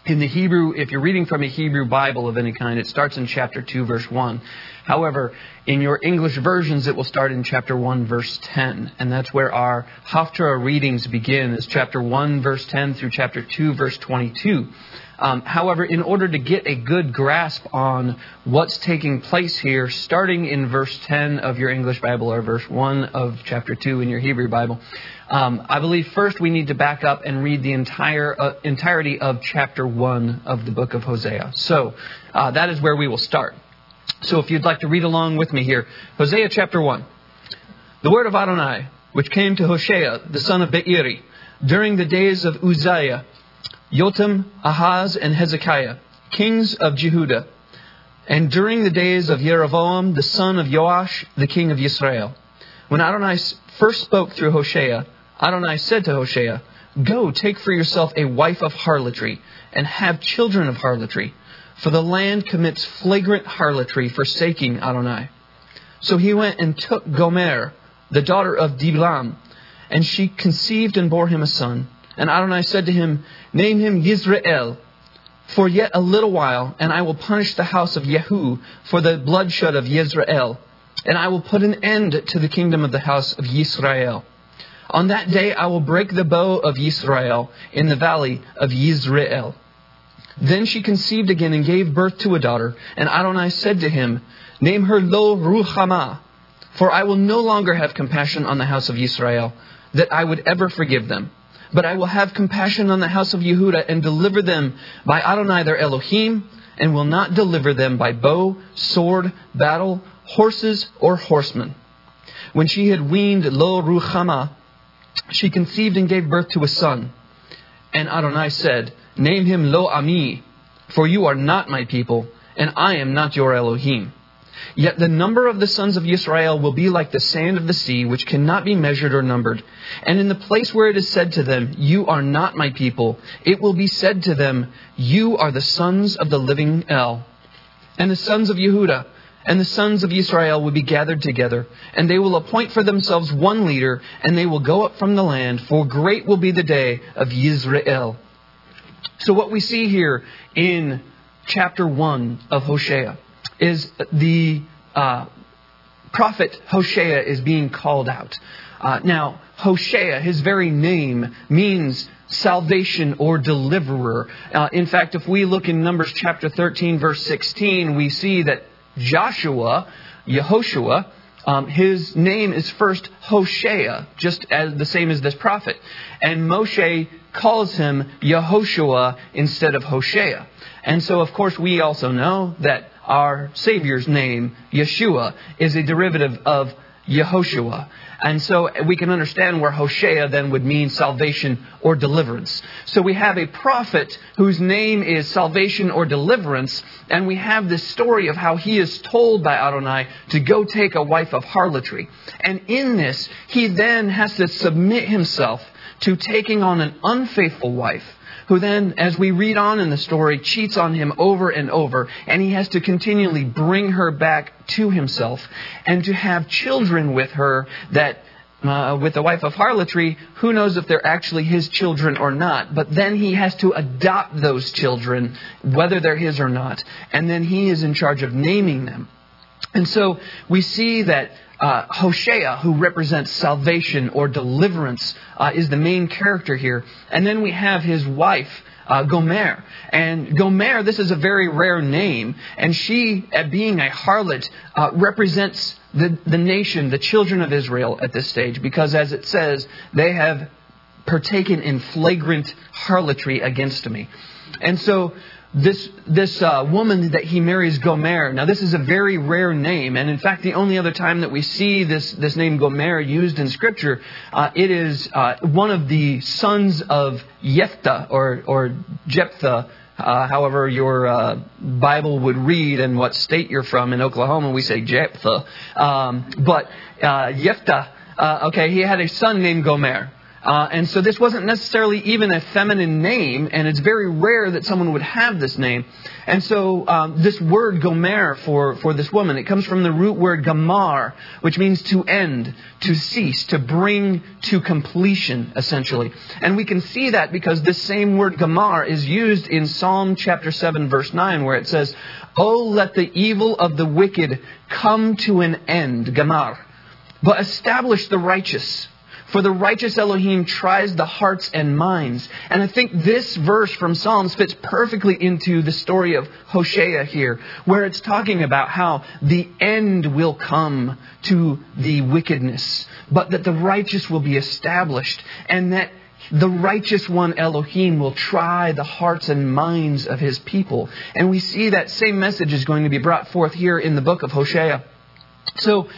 [0.05, 3.17] in the Hebrew, if you're reading from a Hebrew Bible of any kind, it starts
[3.17, 4.41] in chapter 2, verse 1.
[4.85, 5.33] However,
[5.65, 8.91] in your English versions, it will start in chapter 1, verse 10.
[8.99, 13.75] And that's where our Haftarah readings begin, is chapter 1, verse 10 through chapter 2,
[13.75, 14.67] verse 22.
[15.19, 20.45] Um, however, in order to get a good grasp on what's taking place here, starting
[20.45, 24.21] in verse 10 of your English Bible or verse 1 of chapter 2 in your
[24.21, 24.79] Hebrew Bible,
[25.29, 29.21] um, I believe first we need to back up and read the entire uh, entirety
[29.21, 31.53] of chapter 1 of the book of Hosea.
[31.55, 31.95] So
[32.35, 33.55] uh, that is where we will start.
[34.23, 35.87] So if you'd like to read along with me here,
[36.19, 37.05] Hosea chapter 1.
[38.03, 41.23] The word of Adonai, which came to Hosea, the son of Beiri,
[41.65, 43.25] during the days of Uzziah,
[43.93, 45.97] Jotam, Ahaz, and Hezekiah,
[46.31, 47.47] kings of Jehudah,
[48.27, 52.35] and during the days of Jeroboam, the son of Joash, the king of Israel.
[52.89, 53.37] When Adonai
[53.79, 55.07] first spoke through Hosea,
[55.41, 56.63] Adonai said to Hosea,
[57.01, 59.41] Go, take for yourself a wife of harlotry,
[59.73, 61.35] and have children of harlotry,
[61.77, 65.31] for the land commits flagrant harlotry, forsaking Adonai.
[66.01, 67.73] So he went and took Gomer,
[68.11, 69.37] the daughter of Diblaim,
[69.91, 71.89] and she conceived and bore him a son.
[72.17, 74.79] And Adonai said to him, Name him Yisrael,
[75.49, 79.19] for yet a little while, and I will punish the house of Yehu for the
[79.19, 80.59] bloodshed of Yisrael,
[81.05, 84.25] and I will put an end to the kingdom of the house of Yisrael.
[84.91, 89.55] On that day I will break the bow of Yisrael in the valley of Yisrael.
[90.39, 94.23] Then she conceived again and gave birth to a daughter, and Adonai said to him,
[94.61, 96.19] Name her Lo Ruhamah,
[96.75, 99.53] for I will no longer have compassion on the house of Israel,
[99.95, 101.31] that I would ever forgive them.
[101.73, 105.65] But I will have compassion on the house of Yehuda and deliver them by Adonai
[105.65, 106.49] their Elohim,
[106.79, 111.75] and will not deliver them by bow, sword, battle, horses, or horsemen.
[112.53, 114.51] When she had weaned Lo Ruhamah,
[115.31, 117.13] she conceived and gave birth to a son.
[117.93, 120.43] And Adonai said, Name him Lo Ami,
[120.89, 124.13] for you are not my people, and I am not your Elohim.
[124.75, 127.73] Yet the number of the sons of Israel will be like the sand of the
[127.73, 129.63] sea, which cannot be measured or numbered.
[130.03, 133.19] And in the place where it is said to them, You are not my people,
[133.45, 137.25] it will be said to them, You are the sons of the living El.
[137.99, 139.07] And the sons of Yehuda
[139.47, 143.33] and the sons of Israel will be gathered together, and they will appoint for themselves
[143.33, 146.65] one leader, and they will go up from the land, for great will be the
[146.65, 148.17] day of Yisrael.
[149.19, 151.01] So, what we see here in
[151.47, 153.19] chapter 1 of Hosea
[153.59, 154.63] is the
[154.95, 155.27] uh,
[156.13, 158.39] prophet Hosea is being called out.
[158.81, 164.29] Uh, now, Hosea, his very name, means salvation or deliverer.
[164.53, 168.65] Uh, in fact, if we look in Numbers chapter 13, verse 16, we see that
[168.99, 169.87] Joshua,
[170.27, 171.07] Yehoshua,
[171.47, 175.77] um, his name is first Hosea, just as the same as this prophet.
[176.21, 180.47] And Moshe calls him Yehoshua instead of Hosea.
[180.83, 186.39] And so, of course, we also know that our Savior's name, Yeshua, is a derivative
[186.45, 186.75] of
[187.09, 187.89] Yehoshua.
[188.23, 192.63] And so we can understand where Hosea then would mean salvation or deliverance.
[192.87, 197.87] So we have a prophet whose name is salvation or deliverance, and we have this
[197.89, 202.09] story of how he is told by Adonai to go take a wife of harlotry.
[202.41, 205.63] And in this, he then has to submit himself
[206.01, 208.05] to taking on an unfaithful wife
[208.47, 212.09] who then, as we read on in the story, cheats on him over and over,
[212.27, 215.47] and he has to continually bring her back to himself
[215.85, 218.19] and to have children with her that
[218.63, 222.75] uh, with the wife of harlotry, who knows if they're actually his children or not.
[222.75, 226.83] But then he has to adopt those children, whether they're his or not.
[227.13, 229.09] And then he is in charge of naming them.
[229.75, 230.19] And so
[230.49, 236.57] we see that uh, Hosea, who represents salvation or deliverance, uh, is the main character
[236.57, 236.85] here.
[237.11, 238.51] And then we have his wife,
[238.87, 239.65] uh, Gomer.
[239.91, 244.91] And Gomer, this is a very rare name, and she, at being a harlot, uh,
[244.95, 249.67] represents the, the nation, the children of Israel at this stage, because as it says,
[249.95, 250.51] they have
[251.07, 254.09] partaken in flagrant harlotry against me.
[254.61, 255.15] And so
[255.55, 258.33] this this uh, woman that he marries Gomer.
[258.33, 261.31] Now this is a very rare name, and in fact, the only other time that
[261.31, 264.01] we see this this name Gomer used in Scripture,
[264.33, 268.77] uh, it is uh, one of the sons of Jephthah or or
[269.07, 269.71] Jephthah.
[269.99, 273.95] Uh, however, your uh, Bible would read and what state you're from.
[273.95, 275.47] In Oklahoma, we say Jephthah.
[275.75, 276.69] Um, but
[277.03, 277.89] uh, Jephthah,
[278.49, 280.13] okay, he had a son named Gomer.
[280.47, 284.65] Uh, and so this wasn't necessarily even a feminine name, and it's very rare that
[284.65, 285.85] someone would have this name.
[286.25, 290.13] And so um, this word gomer for, for this woman, it comes from the root
[290.13, 296.13] word gamar, which means to end, to cease, to bring to completion, essentially.
[296.41, 300.53] And we can see that because this same word gamar is used in Psalm chapter
[300.53, 301.93] 7, verse 9, where it says,
[302.37, 306.57] Oh, let the evil of the wicked come to an end, gamar,
[307.21, 308.87] but establish the righteous.
[309.29, 312.29] For the righteous Elohim tries the hearts and minds.
[312.49, 317.41] And I think this verse from Psalms fits perfectly into the story of Hosea here,
[317.65, 323.53] where it's talking about how the end will come to the wickedness, but that the
[323.53, 325.91] righteous will be established, and that
[326.31, 330.89] the righteous one Elohim will try the hearts and minds of his people.
[331.15, 334.03] And we see that same message is going to be brought forth here in the
[334.03, 334.85] book of Hosea.
[335.59, 335.89] So,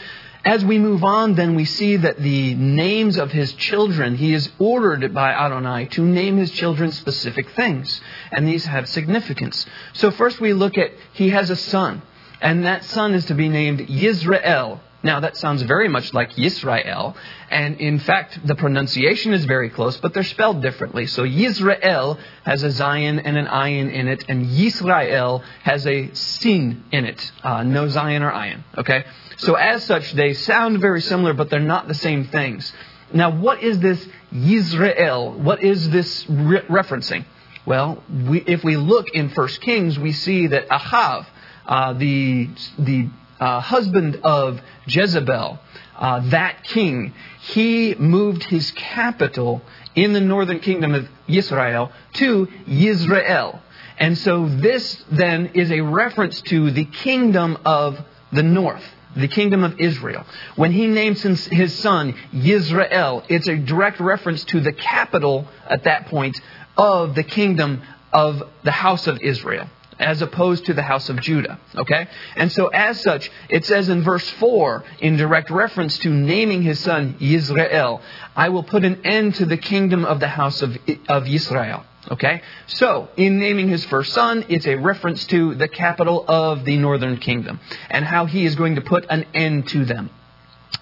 [0.44, 4.50] as we move on, then we see that the names of his children, he is
[4.58, 8.00] ordered by Adonai to name his children specific things,
[8.32, 9.66] and these have significance.
[9.94, 12.02] So first we look at he has a son,
[12.40, 14.80] and that son is to be named Yizreel.
[15.02, 17.14] Now that sounds very much like Yisrael,
[17.50, 21.06] and in fact the pronunciation is very close, but they're spelled differently.
[21.06, 26.82] So Yizreel has a Zayin and an Ayin in it, and Yisrael has a Sin
[26.90, 28.64] in it, uh, no Zayin or Ayin.
[28.76, 29.04] Okay.
[29.36, 32.72] So as such, they sound very similar, but they're not the same things.
[33.12, 35.36] Now, what is this Yizreel?
[35.38, 37.24] What is this re- referencing?
[37.64, 41.26] Well, we, if we look in First Kings, we see that Ahav,
[41.66, 43.08] uh, the the
[43.40, 45.58] uh, husband of Jezebel,
[45.96, 49.62] uh, that king, he moved his capital
[49.94, 53.60] in the northern kingdom of Israel to Yizreel.
[53.98, 57.98] And so this then is a reference to the kingdom of
[58.32, 58.84] the north
[59.16, 60.24] the kingdom of Israel.
[60.54, 66.06] When he names his son Yizreel, it's a direct reference to the capital at that
[66.06, 66.40] point
[66.76, 67.82] of the kingdom
[68.12, 69.68] of the house of Israel
[69.98, 71.58] as opposed to the house of Judah.
[71.74, 72.08] Okay?
[72.36, 76.80] And so, as such, it says in verse 4, in direct reference to naming his
[76.80, 78.00] son Yizreel,
[78.36, 80.76] I will put an end to the kingdom of the house of,
[81.08, 81.84] of Israel.
[82.10, 82.42] Okay?
[82.66, 87.18] So, in naming his first son, it's a reference to the capital of the northern
[87.18, 90.10] kingdom and how he is going to put an end to them.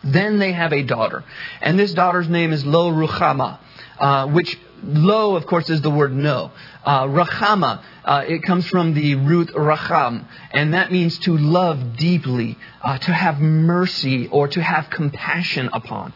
[0.04, 1.24] Then they have a daughter,
[1.60, 3.58] and this daughter's name is Lo Ruchama,
[3.98, 6.50] uh, which Lo, of course, is the word no.
[6.84, 12.56] Uh, Rachama, uh, it comes from the root racham, and that means to love deeply,
[12.82, 16.12] uh, to have mercy, or to have compassion upon.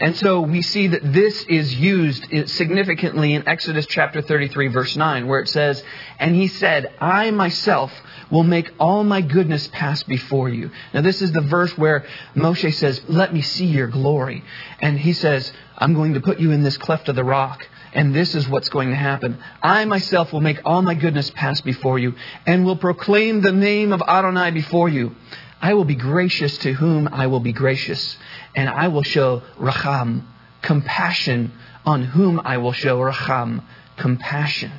[0.00, 5.26] And so we see that this is used significantly in Exodus chapter 33, verse 9,
[5.26, 5.82] where it says,
[6.18, 7.92] And he said, I myself
[8.30, 10.70] will make all my goodness pass before you.
[10.94, 14.42] Now, this is the verse where Moshe says, Let me see your glory.
[14.80, 17.66] And he says, I'm going to put you in this cleft of the rock.
[17.92, 19.38] And this is what's going to happen.
[19.62, 22.14] I myself will make all my goodness pass before you
[22.46, 25.14] and will proclaim the name of Adonai before you.
[25.60, 28.16] I will be gracious to whom I will be gracious,
[28.54, 30.22] and I will show racham,
[30.62, 31.52] compassion,
[31.84, 33.62] on whom I will show racham,
[33.96, 34.72] compassion.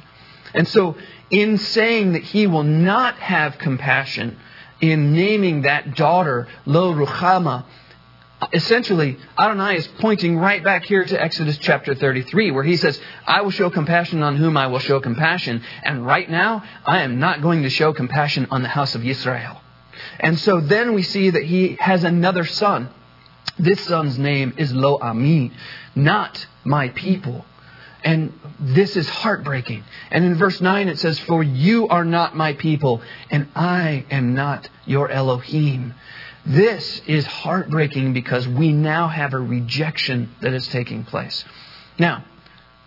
[0.54, 0.98] And so,
[1.30, 4.38] in saying that he will not have compassion,
[4.82, 7.66] in naming that daughter Lo Ruchama,
[8.54, 13.42] essentially, Adonai is pointing right back here to Exodus chapter 33, where he says, I
[13.42, 15.64] will show compassion on whom I will show compassion.
[15.84, 19.62] And right now, I am not going to show compassion on the house of Israel.
[20.20, 22.90] And so then we see that he has another son.
[23.60, 25.52] This son's name is Lo Ami,
[25.96, 27.46] not my people.
[28.04, 29.84] And this is heartbreaking.
[30.10, 34.34] And in verse 9 it says, For you are not my people, and I am
[34.34, 35.94] not your Elohim.
[36.46, 41.46] This is heartbreaking because we now have a rejection that is taking place.
[42.00, 42.24] Now,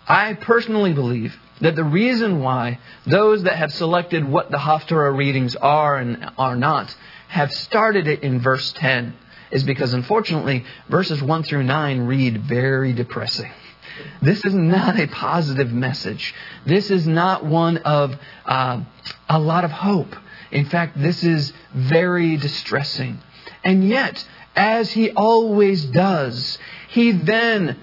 [0.06, 5.54] I personally believe that the reason why those that have selected what the Haftarah readings
[5.56, 6.94] are and are not
[7.28, 9.14] have started it in verse 10
[9.50, 13.52] is because, unfortunately, verses 1 through 9 read very depressing.
[14.20, 16.34] This is not a positive message.
[16.66, 18.82] This is not one of uh,
[19.28, 20.16] a lot of hope.
[20.50, 23.20] In fact, this is very distressing.
[23.64, 26.58] And yet, as he always does,
[26.88, 27.76] he then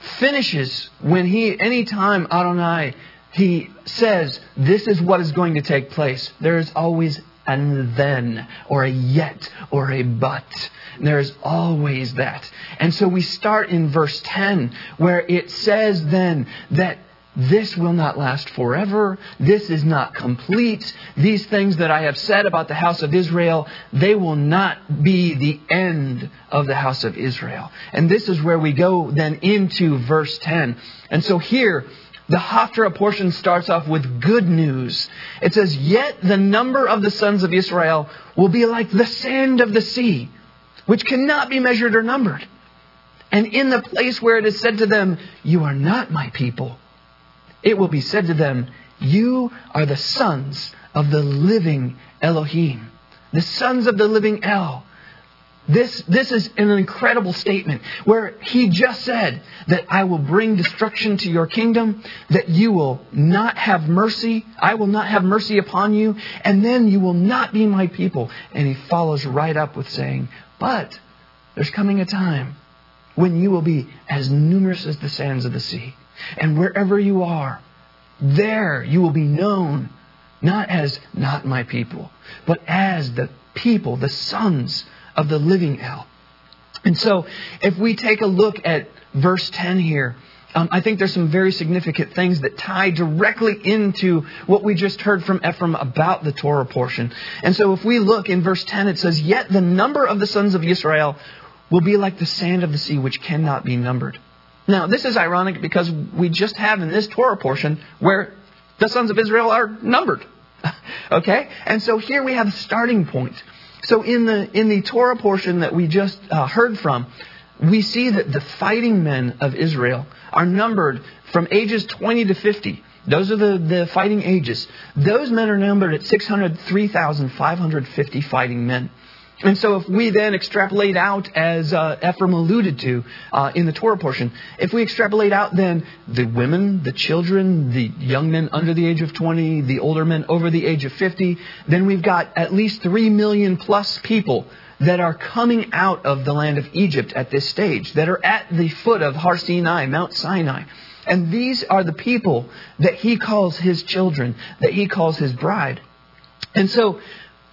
[0.00, 2.94] finishes when he, anytime Adonai,
[3.32, 6.32] he says, this is what is going to take place.
[6.40, 10.70] There is always and then, or a yet, or a but.
[11.00, 12.48] There's always that.
[12.78, 16.98] And so we start in verse 10, where it says then that
[17.38, 19.16] this will not last forever.
[19.38, 20.92] This is not complete.
[21.16, 25.34] These things that I have said about the house of Israel, they will not be
[25.34, 27.70] the end of the house of Israel.
[27.92, 30.76] And this is where we go then into verse 10.
[31.10, 31.86] And so here,
[32.28, 35.08] the Haftarah portion starts off with good news.
[35.40, 39.60] It says, Yet the number of the sons of Israel will be like the sand
[39.60, 40.28] of the sea,
[40.86, 42.46] which cannot be measured or numbered.
[43.30, 46.78] And in the place where it is said to them, You are not my people,
[47.62, 48.68] it will be said to them,
[49.00, 52.90] You are the sons of the living Elohim,
[53.32, 54.84] the sons of the living El.
[55.68, 61.18] This, this is an incredible statement where he just said that I will bring destruction
[61.18, 65.92] to your kingdom, that you will not have mercy, I will not have mercy upon
[65.92, 68.30] you, and then you will not be my people.
[68.52, 70.98] And he follows right up with saying, But
[71.54, 72.56] there's coming a time
[73.14, 75.94] when you will be as numerous as the sands of the sea.
[76.36, 77.60] And wherever you are,
[78.20, 79.90] there you will be known
[80.40, 82.10] not as not my people,
[82.46, 84.84] but as the people, the sons
[85.16, 86.06] of the living El.
[86.84, 87.26] And so,
[87.60, 90.14] if we take a look at verse 10 here,
[90.54, 95.00] um, I think there's some very significant things that tie directly into what we just
[95.02, 97.12] heard from Ephraim about the Torah portion.
[97.42, 100.26] And so, if we look in verse 10, it says, Yet the number of the
[100.26, 101.16] sons of Israel
[101.70, 104.18] will be like the sand of the sea, which cannot be numbered.
[104.68, 108.34] Now, this is ironic because we just have in this Torah portion where
[108.78, 110.24] the sons of Israel are numbered.
[111.10, 111.48] okay?
[111.64, 113.42] And so here we have a starting point.
[113.84, 117.06] So in the in the Torah portion that we just uh, heard from,
[117.60, 122.84] we see that the fighting men of Israel are numbered from ages 20 to 50.
[123.06, 124.68] Those are the, the fighting ages.
[124.94, 128.90] Those men are numbered at 603,550 fighting men.
[129.40, 133.72] And so, if we then extrapolate out, as uh, Ephraim alluded to uh, in the
[133.72, 138.74] Torah portion, if we extrapolate out then the women, the children, the young men under
[138.74, 141.38] the age of 20, the older men over the age of 50,
[141.68, 144.44] then we've got at least 3 million plus people
[144.80, 148.46] that are coming out of the land of Egypt at this stage, that are at
[148.50, 150.64] the foot of Har Sinai, Mount Sinai.
[151.06, 152.48] And these are the people
[152.80, 155.80] that he calls his children, that he calls his bride.
[156.56, 157.00] And so,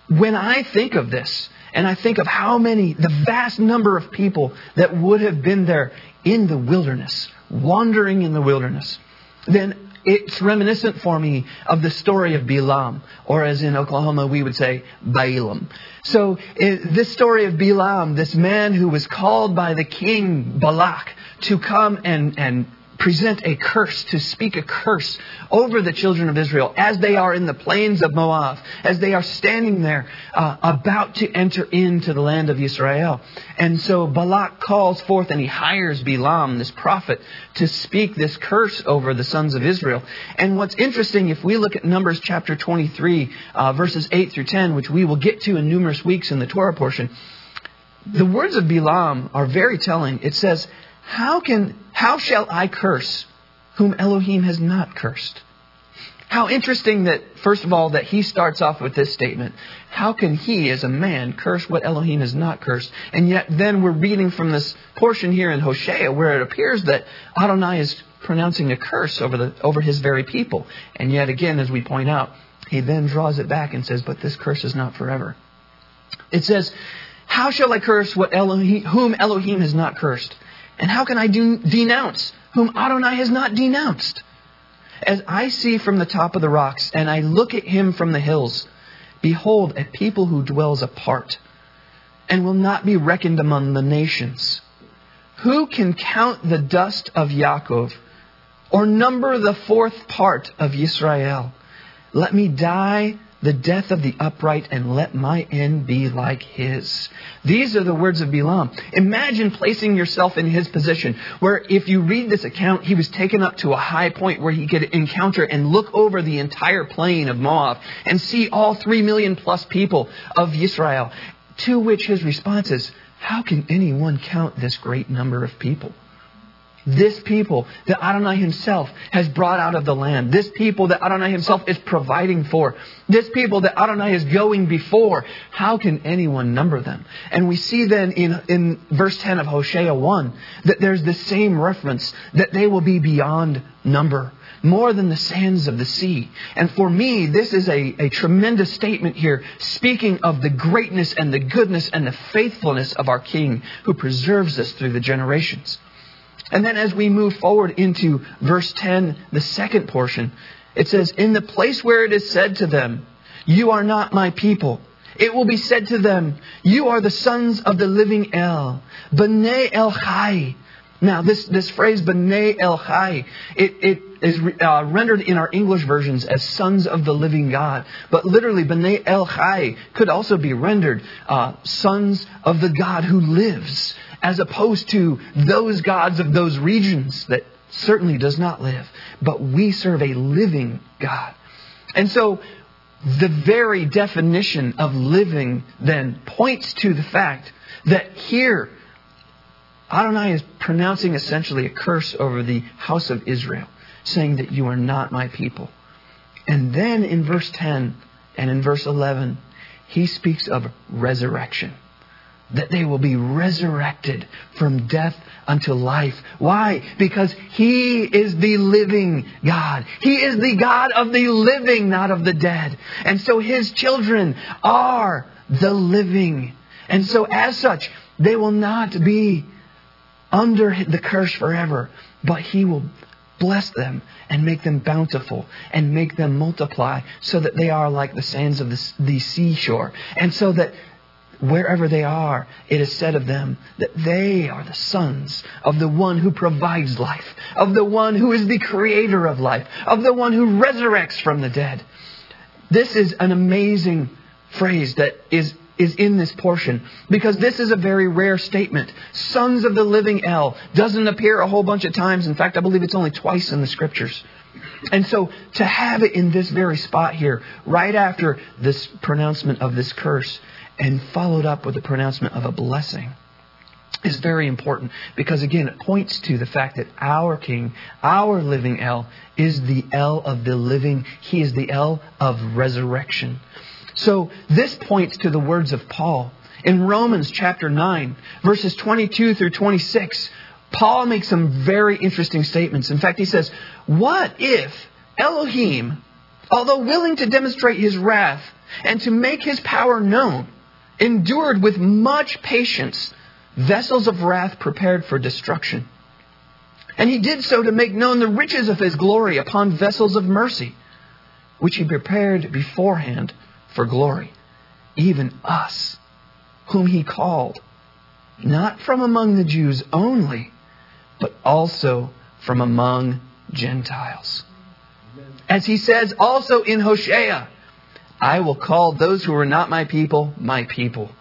[0.08, 4.10] when I think of this, and I think of how many, the vast number of
[4.10, 5.92] people that would have been there
[6.24, 8.98] in the wilderness, wandering in the wilderness.
[9.46, 14.42] Then it's reminiscent for me of the story of Balaam, or as in Oklahoma we
[14.42, 15.68] would say Balaam.
[16.04, 21.14] So eh, this story of Balaam, this man who was called by the king Balak
[21.42, 25.18] to come and, and present a curse, to speak a curse
[25.52, 29.14] over the children of Israel as they are in the plains of Moab, as they
[29.14, 33.22] are standing there uh, about to enter into the land of Israel.
[33.58, 37.22] And so Balak calls forth and he hires Balaam, this prophet,
[37.56, 40.04] to speak this curse over the sons of Israel.
[40.38, 44.76] And what's interesting, if we look at Numbers chapter 23, uh, verses 8 through 10,
[44.76, 47.10] which we will get to in numerous weeks in the Torah portion,
[48.06, 50.20] the words of Balaam are very telling.
[50.22, 50.68] It says,
[51.06, 53.26] how can how shall I curse
[53.76, 55.42] whom Elohim has not cursed?
[56.28, 59.54] How interesting that first of all that he starts off with this statement.
[59.92, 62.92] How can he as a man curse what Elohim has not cursed?
[63.14, 67.06] And yet then we're reading from this portion here in Hosea where it appears that
[67.38, 70.66] Adonai is pronouncing a curse over the over his very people.
[70.96, 72.32] And yet again as we point out,
[72.68, 75.36] he then draws it back and says, "But this curse is not forever."
[76.32, 76.74] It says,
[77.28, 80.36] "How shall I curse what Elohim, whom Elohim has not cursed?"
[80.80, 84.22] And how can I denounce whom Adonai has not denounced?
[85.06, 88.12] As I see from the top of the rocks, and I look at him from
[88.12, 88.68] the hills,
[89.22, 91.38] behold, a people who dwells apart,
[92.30, 94.62] and will not be reckoned among the nations.
[95.44, 97.94] Who can count the dust of Yaakov,
[98.72, 101.54] or number the fourth part of Israel?
[102.14, 107.10] Let me die the death of the upright, and let my end be like his.
[107.44, 108.72] These are the words of Balaam.
[108.92, 113.44] Imagine placing yourself in his position, where if you read this account, he was taken
[113.44, 117.30] up to a high point where he could encounter and look over the entire plain
[117.30, 121.12] of Moab and see all three million plus people of Israel.
[121.58, 125.94] To which his response is, How can anyone count this great number of people?
[126.86, 130.32] This people that Adonai himself has brought out of the land.
[130.32, 132.76] This people that Adonai himself is providing for.
[133.10, 135.26] This people that Adonai is going before.
[135.50, 137.06] How can anyone number them?
[137.32, 140.34] And we see then in, in verse 10 of Hosea 1
[140.66, 144.32] that there's the same reference that they will be beyond number.
[144.62, 146.30] More than the sands of the sea.
[146.56, 151.34] And for me, this is a, a tremendous statement here, speaking of the greatness and
[151.34, 155.80] the goodness and the faithfulness of our King who preserves us through the generations.
[156.52, 160.32] And then as we move forward into verse 10, the second portion,
[160.76, 163.06] it says, In the place where it is said to them,
[163.46, 164.80] You are not my people,
[165.18, 169.70] it will be said to them, You are the sons of the living El, B'nai
[169.72, 170.56] El Chai.
[171.02, 175.84] Now, this, this phrase, B'nai El Chai, it, it is uh, rendered in our English
[175.84, 177.86] versions as sons of the living God.
[178.12, 183.20] But literally, B'nai El Chai could also be rendered uh, sons of the God who
[183.22, 188.88] lives as opposed to those gods of those regions that certainly does not live.
[189.22, 191.34] But we serve a living God.
[191.94, 192.40] And so
[193.06, 197.52] the very definition of living then points to the fact
[197.86, 198.70] that here
[199.92, 203.68] Adonai is pronouncing essentially a curse over the house of Israel,
[204.04, 205.70] saying that you are not my people.
[206.48, 207.96] And then in verse 10
[208.38, 209.38] and in verse 11,
[209.88, 211.74] he speaks of resurrection
[212.52, 214.28] that they will be resurrected
[214.58, 215.16] from death
[215.48, 216.16] unto life.
[216.40, 216.82] Why?
[216.98, 219.86] Because He is the living God.
[220.02, 222.78] He is the God of the living, not of the dead.
[223.04, 226.54] And so His children are the living.
[226.88, 227.90] And so as such,
[228.20, 229.46] they will not be
[230.32, 231.90] under the curse forever,
[232.24, 232.84] but He will
[233.40, 238.16] bless them and make them bountiful and make them multiply so that they are like
[238.16, 239.92] the sands of the, the seashore.
[240.16, 240.74] And so that
[241.40, 245.88] wherever they are, it is said of them that they are the sons of the
[245.88, 250.14] one who provides life, of the one who is the creator of life, of the
[250.14, 251.84] one who resurrects from the dead.
[252.70, 254.10] This is an amazing
[254.52, 258.92] phrase that is, is in this portion because this is a very rare statement.
[259.12, 262.28] Sons of the living El doesn't appear a whole bunch of times.
[262.28, 264.24] In fact, I believe it's only twice in the scriptures.
[264.92, 269.76] And so to have it in this very spot here, right after this pronouncement of
[269.76, 270.40] this curse,
[270.80, 273.12] and followed up with the pronouncement of a blessing
[274.04, 277.74] is very important because again it points to the fact that our king
[278.04, 279.08] our living el
[279.38, 281.06] is the el of the living.
[281.22, 283.40] He is the el of resurrection.
[283.96, 286.32] So this points to the words of paul.
[286.64, 290.30] In romans chapter 9 verses 22 through 26
[290.72, 292.90] paul makes some very interesting statements.
[292.90, 293.50] In fact he says
[293.86, 294.88] what if
[295.18, 296.04] elohim
[296.52, 298.44] although willing to demonstrate his wrath
[298.84, 300.48] and to make his power known
[301.00, 303.14] endured with much patience
[303.56, 305.88] vessels of wrath prepared for destruction,
[306.98, 310.24] And he did so to make known the riches of his glory upon vessels of
[310.24, 310.76] mercy,
[311.60, 313.34] which he prepared beforehand
[313.74, 314.32] for glory,
[314.96, 315.98] even us,
[316.68, 317.60] whom he called,
[318.44, 320.52] not from among the Jews only,
[321.20, 323.20] but also from among
[323.52, 324.44] Gentiles.
[325.48, 327.48] As he says also in Hosea,
[328.20, 331.12] I will call those who are not my people, my people,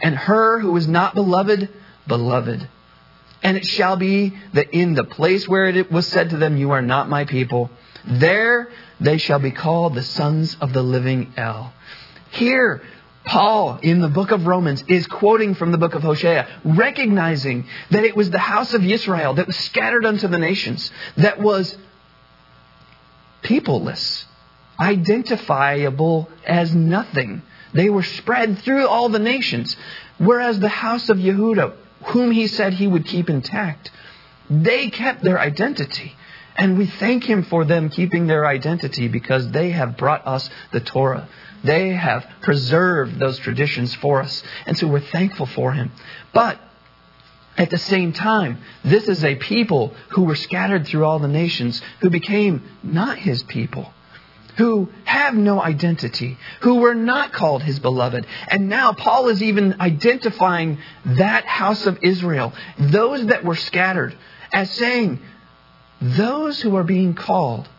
[0.00, 1.68] and her who is not beloved,
[2.06, 2.68] beloved.
[3.42, 6.72] And it shall be that in the place where it was said to them, You
[6.72, 7.70] are not my people,
[8.06, 8.68] there
[9.00, 11.72] they shall be called the sons of the living El.
[12.30, 12.82] Here,
[13.24, 18.04] Paul in the book of Romans is quoting from the book of Hosea, recognizing that
[18.04, 21.76] it was the house of Israel that was scattered unto the nations, that was
[23.42, 24.24] peopleless,
[24.80, 27.42] identifiable as nothing.
[27.74, 29.76] They were spread through all the nations.
[30.18, 31.74] Whereas the house of Yehuda,
[32.04, 33.90] whom he said he would keep intact,
[34.48, 36.14] they kept their identity.
[36.56, 40.80] And we thank him for them keeping their identity because they have brought us the
[40.80, 41.28] Torah.
[41.62, 44.42] They have preserved those traditions for us.
[44.66, 45.92] And so we're thankful for him.
[46.32, 46.58] But
[47.56, 51.80] at the same time, this is a people who were scattered through all the nations,
[52.00, 53.92] who became not his people,
[54.60, 58.26] who have no identity, who were not called his beloved.
[58.46, 60.76] And now Paul is even identifying
[61.06, 64.14] that house of Israel, those that were scattered,
[64.52, 65.18] as saying,
[66.02, 67.70] those who are being called,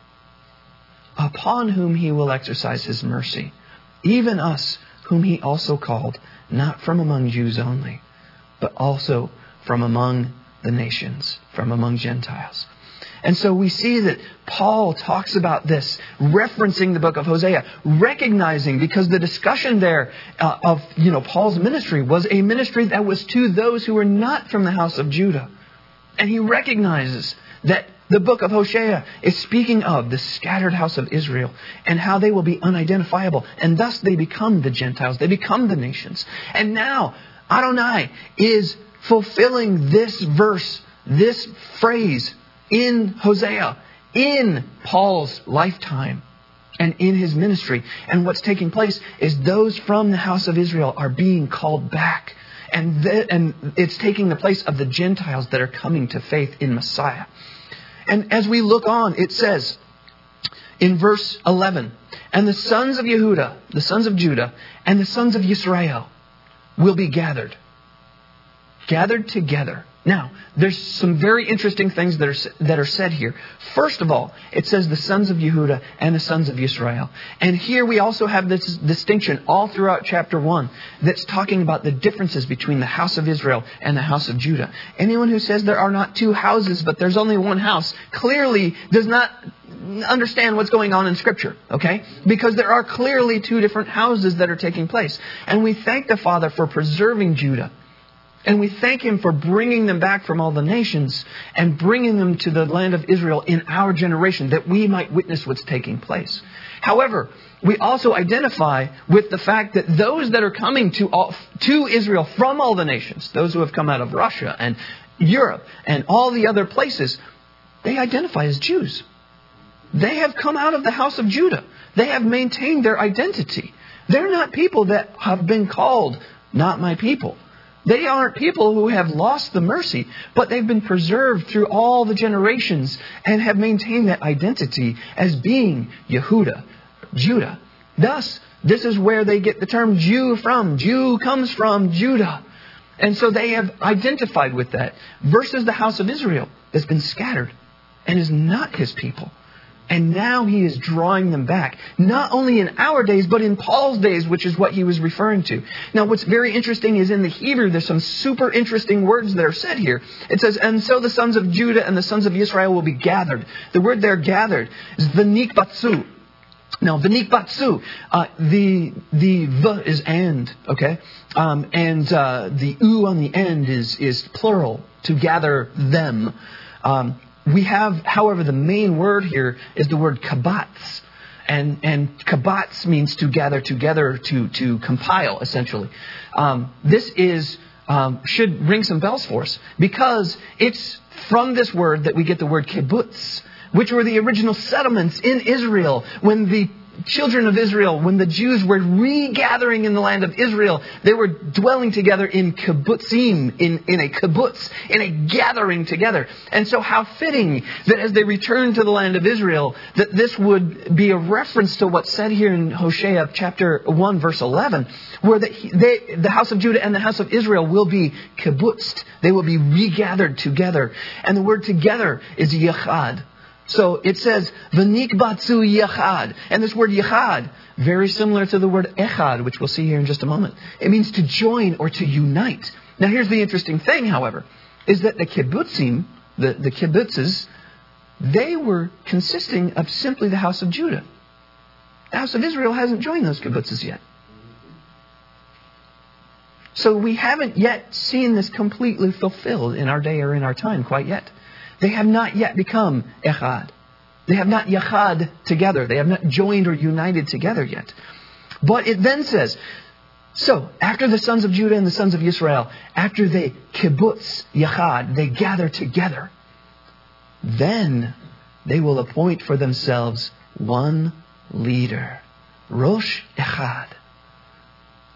[1.16, 3.54] upon whom he will exercise his mercy,
[4.02, 8.02] even us, whom he also called, not from among Jews only,
[8.60, 9.30] but also
[9.66, 10.34] from among
[10.64, 12.66] the nations, from among Gentiles.
[13.24, 18.80] And so we see that Paul talks about this, referencing the book of Hosea, recognizing
[18.80, 23.24] because the discussion there uh, of you know Paul's ministry was a ministry that was
[23.26, 25.50] to those who were not from the house of Judah,
[26.18, 31.14] and he recognizes that the book of Hosea is speaking of the scattered house of
[31.14, 31.54] Israel
[31.86, 35.78] and how they will be unidentifiable, and thus they become the Gentiles, they become the
[35.78, 36.26] nations.
[36.54, 37.16] And now
[37.50, 41.48] Adonai is fulfilling this verse, this
[41.80, 42.36] phrase
[42.72, 43.78] in Hosea,
[44.14, 46.24] in Paul's lifetime
[46.80, 47.84] and in his ministry.
[48.08, 52.36] And what's taking place is those from the house of Israel are being called back.
[52.74, 56.56] And, th- and it's taking the place of the Gentiles that are coming to faith
[56.60, 57.26] in Messiah.
[58.08, 59.78] And as we look on, it says
[60.80, 61.92] in verse 11,
[62.32, 64.54] And the sons of Yehuda, the sons of Judah,
[64.86, 66.08] and the sons of Israel
[66.78, 67.56] will be gathered
[68.88, 69.86] gathered together.
[70.04, 73.36] Now, there's some very interesting things that are, that are said here.
[73.76, 77.12] First of all, it says the sons of Yehuda and the sons of Israel.
[77.40, 80.70] And here we also have this distinction all throughout chapter 1
[81.04, 84.72] that's talking about the differences between the house of Israel and the house of Judah.
[84.98, 89.06] Anyone who says there are not two houses, but there's only one house, clearly does
[89.06, 89.30] not
[90.08, 92.04] understand what's going on in Scripture, okay?
[92.26, 95.20] Because there are clearly two different houses that are taking place.
[95.46, 97.72] And we thank the Father for preserving Judah
[98.46, 101.24] and we thank Him for bringing them back from all the nations
[101.56, 105.46] and bringing them to the land of Israel in our generation that we might witness
[105.46, 106.42] what's taking place.
[106.82, 107.30] However,
[107.62, 112.24] we also identify with the fact that those that are coming to, all, to Israel
[112.24, 114.76] from all the nations, those who have come out of Russia and
[115.20, 117.20] Europe and all the other places,
[117.84, 119.04] they identify as Jews.
[119.94, 121.64] They have come out of the house of Judah.
[121.96, 123.74] They have maintained their identity.
[124.08, 126.18] They're not people that have been called
[126.54, 127.38] not my people.
[127.86, 132.14] They aren't people who have lost the mercy, but they've been preserved through all the
[132.14, 136.64] generations and have maintained that identity as being Yehuda,
[137.16, 137.60] Judah.
[137.98, 140.78] Thus, this is where they get the term Jew from.
[140.78, 142.44] Jew comes from Judah.
[143.00, 144.94] And so they have identified with that
[145.24, 147.52] versus the house of Israel that's been scattered
[148.06, 149.32] and is not his people.
[149.92, 153.98] And now he is drawing them back, not only in our days, but in Paul's
[153.98, 155.64] days, which is what he was referring to.
[155.94, 159.52] Now, what's very interesting is in the Hebrew, there's some super interesting words that are
[159.52, 160.02] said here.
[160.30, 162.94] It says, And so the sons of Judah and the sons of Israel will be
[162.94, 163.46] gathered.
[163.74, 166.06] The word there, gathered, is v'nikbatsu.
[166.80, 171.00] Now, v'nikbatsu, uh, the, the v is and, okay?
[171.36, 176.34] Um, and uh, the u on the end is, is plural, to gather them.
[176.82, 181.02] Um, we have, however, the main word here is the word kabatz.
[181.48, 185.90] And, and kabatz means to gather together, to, to compile, essentially.
[186.36, 187.58] Um, this is,
[187.88, 191.00] um, should ring some bells for us because it's
[191.30, 193.42] from this word that we get the word kibbutz,
[193.72, 196.70] which were the original settlements in Israel when the
[197.06, 201.28] children of Israel, when the Jews were regathering in the land of Israel, they were
[201.28, 206.28] dwelling together in kibbutzim, in, in a kibbutz, in a gathering together.
[206.52, 210.38] And so how fitting that as they returned to the land of Israel, that this
[210.38, 214.88] would be a reference to what's said here in Hosea chapter 1 verse 11,
[215.22, 219.04] where the, they, the house of Judah and the house of Israel will be kibbutzed.
[219.22, 220.94] They will be regathered together.
[221.24, 223.24] And the word together is yachad.
[223.72, 226.36] So it says, V'nikbatzu yachad.
[226.50, 230.06] And this word yachad, very similar to the word echad, which we'll see here in
[230.06, 230.56] just a moment.
[230.82, 232.70] It means to join or to unite.
[233.00, 234.44] Now here's the interesting thing, however,
[234.88, 236.04] is that the kibbutzim,
[236.38, 237.48] the, the kibbutzes,
[238.20, 241.06] they were consisting of simply the house of Judah.
[242.12, 244.02] The house of Israel hasn't joined those kibbutzes yet.
[246.74, 250.84] So we haven't yet seen this completely fulfilled in our day or in our time
[250.84, 251.32] quite yet.
[251.82, 253.70] They have not yet become echad.
[254.28, 255.88] They have not yachad together.
[255.88, 257.94] They have not joined or united together yet.
[258.64, 259.58] But it then says,
[260.34, 265.16] so after the sons of Judah and the sons of Israel, after they kibbutz yachad,
[265.16, 266.30] they gather together,
[267.44, 268.14] then
[268.66, 271.12] they will appoint for themselves one
[271.52, 272.20] leader,
[272.70, 273.88] Rosh Echad,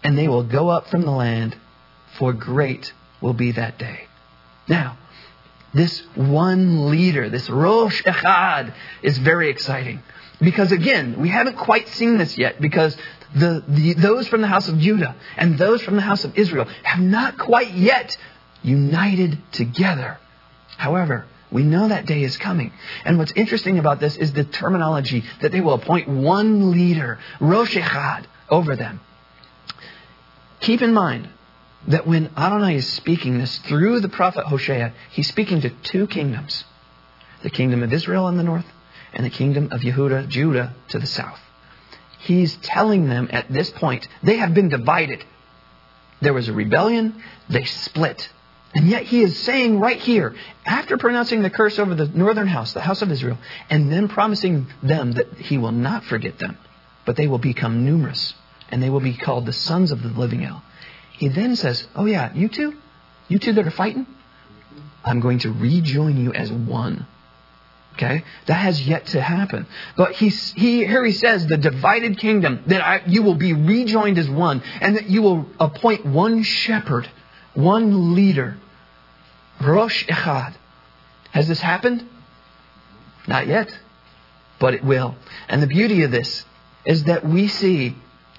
[0.02, 1.56] and they will go up from the land,
[2.18, 4.06] for great will be that day.
[4.68, 4.98] Now,
[5.76, 8.72] this one leader, this Rosh Echad,
[9.02, 10.02] is very exciting.
[10.40, 12.96] Because again, we haven't quite seen this yet, because
[13.34, 16.66] the, the, those from the house of Judah and those from the house of Israel
[16.82, 18.16] have not quite yet
[18.62, 20.18] united together.
[20.76, 22.72] However, we know that day is coming.
[23.04, 27.76] And what's interesting about this is the terminology that they will appoint one leader, Rosh
[27.76, 29.00] Echad, over them.
[30.60, 31.28] Keep in mind
[31.88, 36.64] that when Adonai is speaking this through the prophet Hosea, he's speaking to two kingdoms
[37.42, 38.66] the kingdom of Israel in the north
[39.12, 41.38] and the kingdom of Yehuda, Judah, to the south.
[42.20, 45.24] He's telling them at this point, they have been divided.
[46.20, 48.28] There was a rebellion, they split.
[48.74, 50.34] And yet he is saying right here,
[50.66, 53.38] after pronouncing the curse over the northern house, the house of Israel,
[53.70, 56.58] and then promising them that he will not forget them,
[57.04, 58.34] but they will become numerous,
[58.70, 60.46] and they will be called the sons of the living.
[61.18, 62.74] He then says, Oh, yeah, you two,
[63.28, 64.06] you two that are fighting,
[65.04, 67.06] I'm going to rejoin you as one.
[67.94, 68.24] Okay?
[68.46, 69.66] That has yet to happen.
[69.96, 74.18] But he, he, here he says, the divided kingdom, that I, you will be rejoined
[74.18, 77.08] as one, and that you will appoint one shepherd,
[77.54, 78.58] one leader.
[79.62, 80.54] Rosh Echad.
[81.30, 82.06] Has this happened?
[83.26, 83.76] Not yet.
[84.58, 85.16] But it will.
[85.48, 86.44] And the beauty of this
[86.84, 87.96] is that we see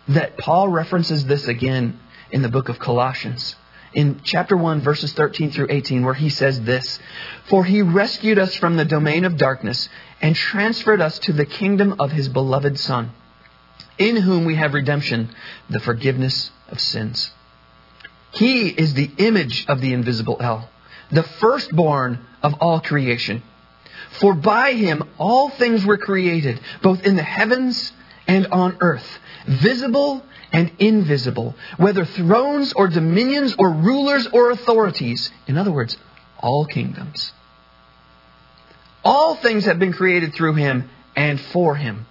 [0.09, 1.99] that Paul references this again
[2.31, 3.55] in the book of Colossians.
[3.93, 6.99] In chapter 1, verses 13 through 18, where he says this
[7.45, 9.89] For he rescued us from the domain of darkness
[10.21, 13.11] and transferred us to the kingdom of his beloved Son,
[13.97, 15.29] in whom we have redemption,
[15.69, 17.31] the forgiveness of sins.
[18.31, 20.69] He is the image of the invisible El,
[21.11, 23.41] the firstborn of all creation.
[24.19, 27.91] For by him all things were created, both in the heavens
[28.27, 35.31] and on earth, visible and invisible, whether thrones or dominions or rulers or authorities.
[35.47, 35.97] In other words,
[36.39, 37.33] all kingdoms.
[39.03, 42.05] All things have been created through him and for him.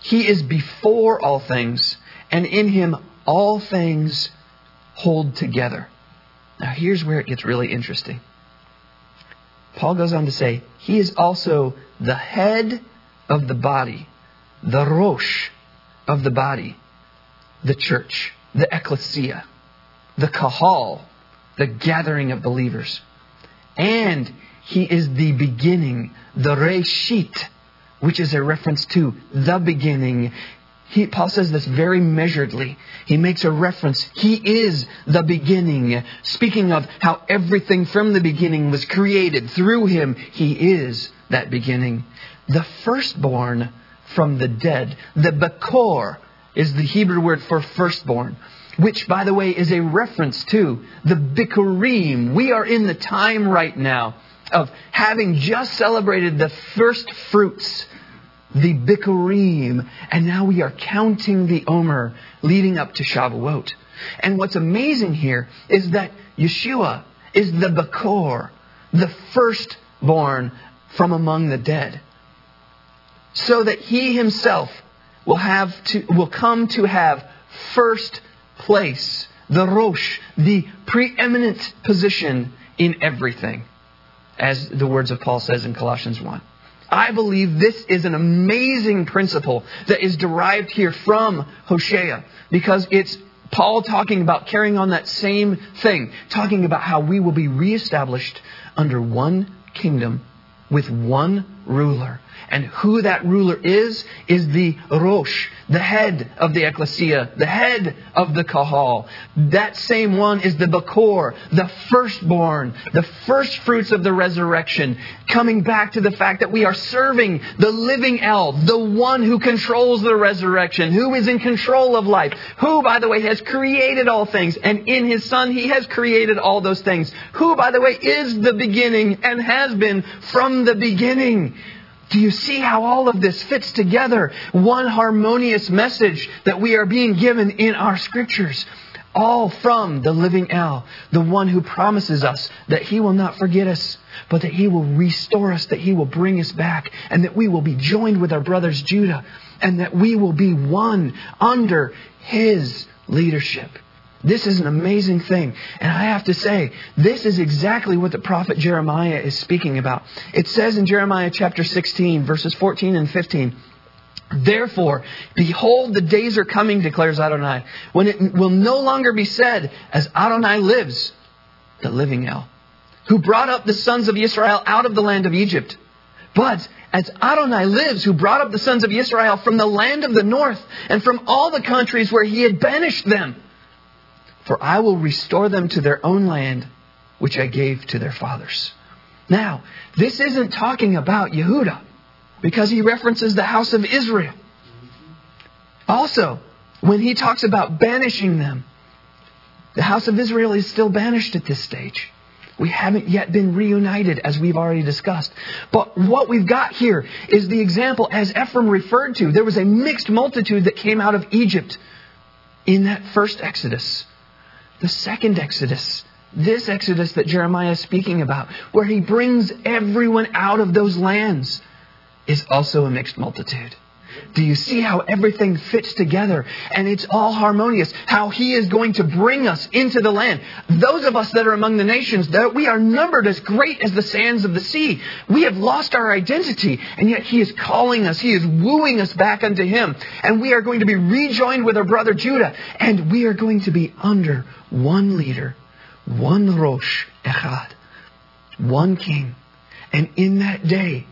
[0.00, 1.96] He is before all things,
[2.30, 4.30] and in him all things
[4.94, 5.88] hold together.
[6.58, 8.20] Now, here's where it gets really interesting.
[9.76, 12.80] Paul goes on to say, He is also the head
[13.28, 14.06] of the body,
[14.62, 15.48] the Rosh
[16.06, 16.76] of the body,
[17.64, 19.44] the church, the ecclesia,
[20.18, 21.04] the kahal,
[21.56, 23.00] the gathering of believers.
[23.76, 24.32] And
[24.62, 27.48] he is the beginning, the reshit,
[28.00, 30.32] which is a reference to the beginning.
[30.90, 32.76] He, Paul says this very measuredly.
[33.06, 34.02] He makes a reference.
[34.14, 36.02] He is the beginning.
[36.22, 42.04] Speaking of how everything from the beginning was created through him, he is that beginning.
[42.48, 43.72] The firstborn
[44.14, 46.18] from the dead, the Bekor,
[46.54, 48.36] is the Hebrew word for firstborn,
[48.76, 52.34] which, by the way, is a reference to the Bikurim.
[52.34, 54.16] We are in the time right now
[54.50, 57.86] of having just celebrated the first fruits,
[58.54, 63.72] the Bikurim, and now we are counting the Omer leading up to Shavuot.
[64.20, 67.04] And what's amazing here is that Yeshua
[67.34, 68.50] is the Bakor,
[68.92, 70.52] the firstborn
[70.96, 72.00] from among the dead.
[73.34, 74.70] So that he himself
[75.24, 77.24] will have to will come to have
[77.74, 78.20] first
[78.58, 83.64] place, the Rosh, the preeminent position in everything,
[84.38, 86.40] as the words of Paul says in Colossians 1.
[86.90, 93.16] I believe this is an amazing principle that is derived here from Hosea because it's
[93.50, 98.40] Paul talking about carrying on that same thing, talking about how we will be reestablished
[98.76, 100.22] under one kingdom
[100.70, 102.20] with one ruler.
[102.48, 107.96] And who that ruler is, is the Rosh, the head of the ecclesia, the head
[108.14, 109.08] of the Kahal.
[109.36, 114.98] That same one is the Bakor, the firstborn, the first fruits of the resurrection,
[115.28, 119.38] coming back to the fact that we are serving the living El, the one who
[119.38, 124.08] controls the resurrection, who is in control of life, who, by the way, has created
[124.08, 127.80] all things, and in his Son, he has created all those things, who, by the
[127.80, 131.51] way, is the beginning and has been from the beginning.
[132.12, 134.32] Do you see how all of this fits together?
[134.52, 138.66] One harmonious message that we are being given in our scriptures.
[139.14, 143.66] All from the living El, the one who promises us that he will not forget
[143.66, 143.96] us,
[144.28, 147.48] but that he will restore us, that he will bring us back, and that we
[147.48, 149.24] will be joined with our brothers Judah,
[149.62, 153.70] and that we will be one under his leadership.
[154.24, 155.54] This is an amazing thing.
[155.80, 160.04] And I have to say, this is exactly what the prophet Jeremiah is speaking about.
[160.32, 163.56] It says in Jeremiah chapter 16, verses 14 and 15,
[164.34, 165.04] Therefore,
[165.34, 170.08] behold, the days are coming, declares Adonai, when it will no longer be said, as
[170.14, 171.12] Adonai lives,
[171.82, 172.48] the living El,
[173.08, 175.76] who brought up the sons of Israel out of the land of Egypt.
[176.34, 180.14] But as Adonai lives, who brought up the sons of Israel from the land of
[180.14, 183.36] the north and from all the countries where he had banished them.
[184.46, 186.66] For I will restore them to their own land,
[187.18, 188.72] which I gave to their fathers.
[189.28, 189.62] Now,
[189.96, 191.80] this isn't talking about Yehuda,
[192.40, 194.34] because he references the house of Israel.
[195.88, 196.40] Also,
[196.80, 198.64] when he talks about banishing them,
[199.74, 202.10] the house of Israel is still banished at this stage.
[202.58, 205.32] We haven't yet been reunited, as we've already discussed.
[205.70, 209.32] But what we've got here is the example, as Ephraim referred to.
[209.32, 211.78] There was a mixed multitude that came out of Egypt
[212.66, 214.04] in that first Exodus.
[214.82, 220.58] The second Exodus, this Exodus that Jeremiah is speaking about, where he brings everyone out
[220.58, 221.62] of those lands,
[222.26, 223.76] is also a mixed multitude.
[224.34, 227.92] Do you see how everything fits together and it's all harmonious?
[228.06, 230.40] How he is going to bring us into the land.
[230.68, 233.92] Those of us that are among the nations, that we are numbered as great as
[233.92, 235.00] the sands of the sea.
[235.28, 238.18] We have lost our identity and yet he is calling us.
[238.18, 239.96] He is wooing us back unto him.
[240.22, 243.60] And we are going to be rejoined with our brother Judah and we are going
[243.62, 245.54] to be under one leader,
[246.06, 247.72] one Rosh Echad,
[248.58, 249.34] one king.
[249.92, 251.06] And in that day,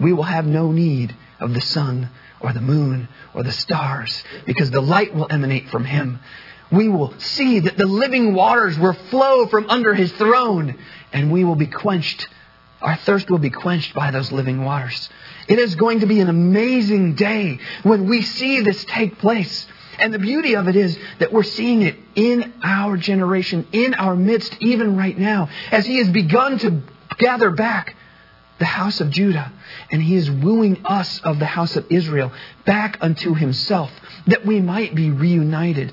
[0.00, 2.08] we will have no need of the sun
[2.40, 6.20] or the moon or the stars because the light will emanate from him.
[6.72, 10.78] We will see that the living waters will flow from under his throne
[11.12, 12.28] and we will be quenched.
[12.80, 15.10] Our thirst will be quenched by those living waters.
[15.48, 19.66] It is going to be an amazing day when we see this take place.
[19.98, 24.16] And the beauty of it is that we're seeing it in our generation, in our
[24.16, 26.82] midst, even right now, as he has begun to
[27.18, 27.96] gather back
[28.60, 29.50] the house of Judah,
[29.90, 32.30] and he is wooing us of the house of Israel
[32.66, 33.90] back unto himself,
[34.26, 35.92] that we might be reunited.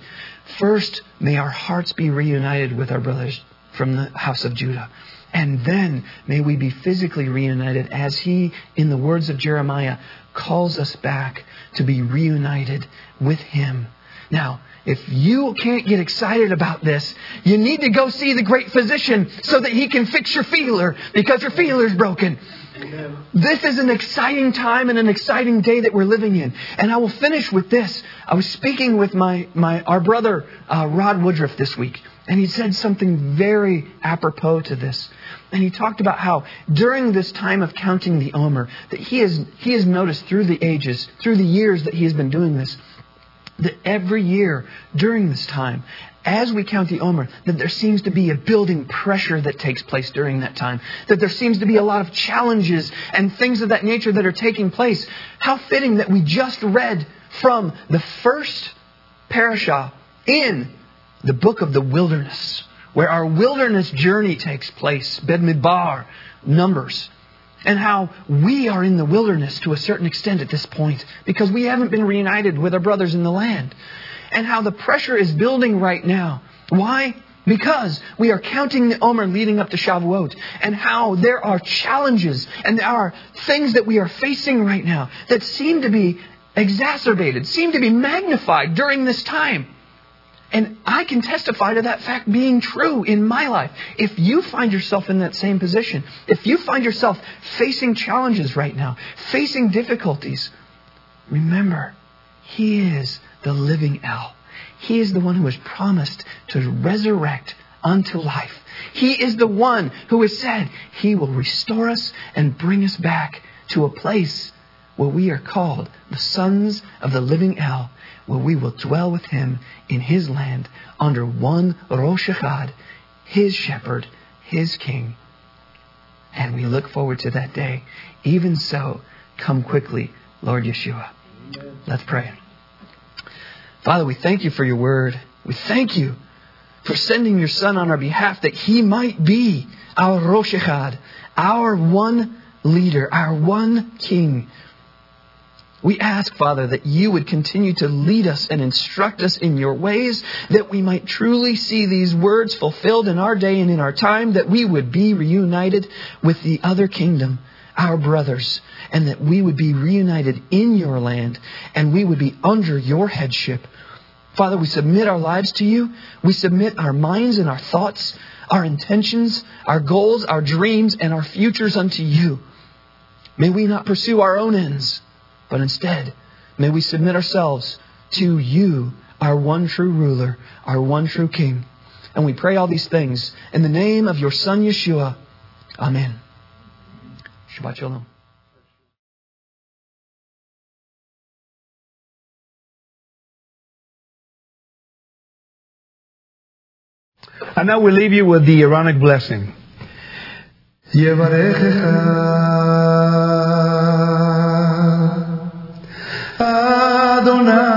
[0.60, 3.42] First, may our hearts be reunited with our brothers
[3.72, 4.90] from the house of Judah.
[5.34, 9.98] And then may we be physically reunited as he, in the words of Jeremiah,
[10.34, 11.46] calls us back
[11.76, 12.86] to be reunited
[13.20, 13.88] with him.
[14.30, 18.72] Now, if you can't get excited about this, you need to go see the great
[18.72, 22.40] physician so that he can fix your feeler because your feeler's broken.
[23.34, 26.54] This is an exciting time and an exciting day that we're living in.
[26.78, 28.02] And I will finish with this.
[28.26, 32.46] I was speaking with my, my our brother uh, Rod Woodruff this week, and he
[32.46, 35.10] said something very apropos to this.
[35.52, 39.44] And he talked about how during this time of counting the Omer, that he has
[39.58, 42.78] he has noticed through the ages, through the years that he has been doing this,
[43.60, 45.84] that every year during this time,
[46.26, 49.82] as we count the Omer, that there seems to be a building pressure that takes
[49.84, 50.82] place during that time.
[51.08, 54.26] That there seems to be a lot of challenges and things of that nature that
[54.26, 55.08] are taking place.
[55.40, 57.08] How fitting that we just read
[57.40, 58.74] from the first
[59.30, 59.94] parashah
[60.26, 60.70] in
[61.24, 62.64] the book of the wilderness,
[62.94, 66.06] where our wilderness journey takes place, Bemidbar,
[66.46, 67.10] Numbers
[67.68, 71.52] and how we are in the wilderness to a certain extent at this point because
[71.52, 73.76] we haven't been reunited with our brothers in the land.
[74.32, 76.42] And how the pressure is building right now.
[76.70, 77.16] Why?
[77.46, 82.46] Because we are counting the Omer leading up to Shavuot, and how there are challenges
[82.66, 83.14] and there are
[83.46, 86.20] things that we are facing right now that seem to be
[86.56, 89.68] exacerbated, seem to be magnified during this time.
[90.52, 93.72] And I can testify to that fact being true in my life.
[93.98, 97.20] If you find yourself in that same position, if you find yourself
[97.58, 98.98] facing challenges right now,
[99.32, 100.50] facing difficulties,
[101.30, 101.96] remember,
[102.44, 104.34] He is the living El.
[104.80, 108.54] He is the one who has promised to resurrect unto life.
[108.94, 110.70] He is the one who has said
[111.00, 114.52] He will restore us and bring us back to a place
[114.96, 117.90] where we are called the sons of the living El,
[118.28, 119.60] where we will dwell with Him
[119.90, 122.72] in His land under one Rosh Echad,
[123.26, 124.08] His shepherd,
[124.44, 125.16] His king.
[126.36, 127.84] And we look forward to that day.
[128.24, 129.02] Even so,
[129.38, 130.12] come quickly,
[130.44, 131.10] Lord Yeshua.
[131.88, 132.32] Let's pray.
[133.84, 135.20] Father, we thank you for your word.
[135.46, 136.16] We thank you
[136.84, 140.98] for sending your Son on our behalf that he might be our Rosh Echad,
[141.36, 144.50] our one leader, our one king.
[145.84, 149.76] We ask, Father, that you would continue to lead us and instruct us in your
[149.76, 153.94] ways, that we might truly see these words fulfilled in our day and in our
[153.94, 155.88] time, that we would be reunited
[156.24, 157.38] with the other kingdom,
[157.78, 158.60] our brothers,
[158.92, 161.40] and that we would be reunited in your land,
[161.76, 163.62] and we would be under your headship.
[164.34, 165.94] Father, we submit our lives to you.
[166.24, 168.18] We submit our minds and our thoughts,
[168.50, 172.40] our intentions, our goals, our dreams, and our futures unto you.
[173.38, 175.02] May we not pursue our own ends,
[175.50, 176.14] but instead,
[176.58, 177.80] may we submit ourselves
[178.12, 181.66] to you, our one true ruler, our one true king.
[182.16, 185.16] And we pray all these things in the name of your Son, Yeshua.
[185.78, 186.20] Amen.
[187.56, 188.06] Shabbat Shalom.
[197.56, 199.54] And now we leave you with the Aaronic blessing.
[207.38, 207.77] Adonai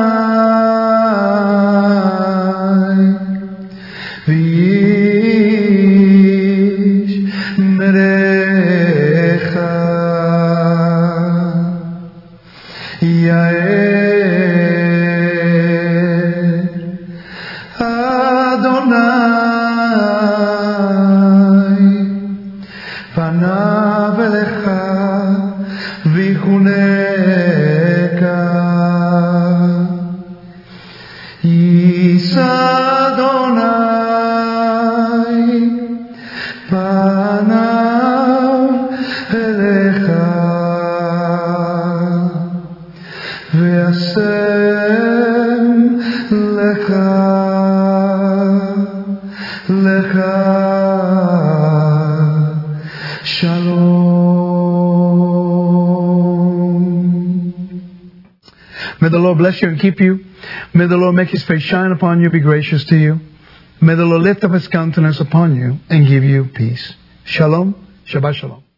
[59.50, 60.24] bless you and keep you.
[60.74, 63.20] May the Lord make his face shine upon you, be gracious to you.
[63.80, 66.94] May the Lord lift up his countenance upon you and give you peace.
[67.24, 67.74] Shalom.
[68.06, 68.69] Shabbat shalom.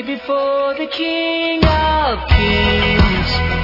[0.00, 3.61] before the King of Kings.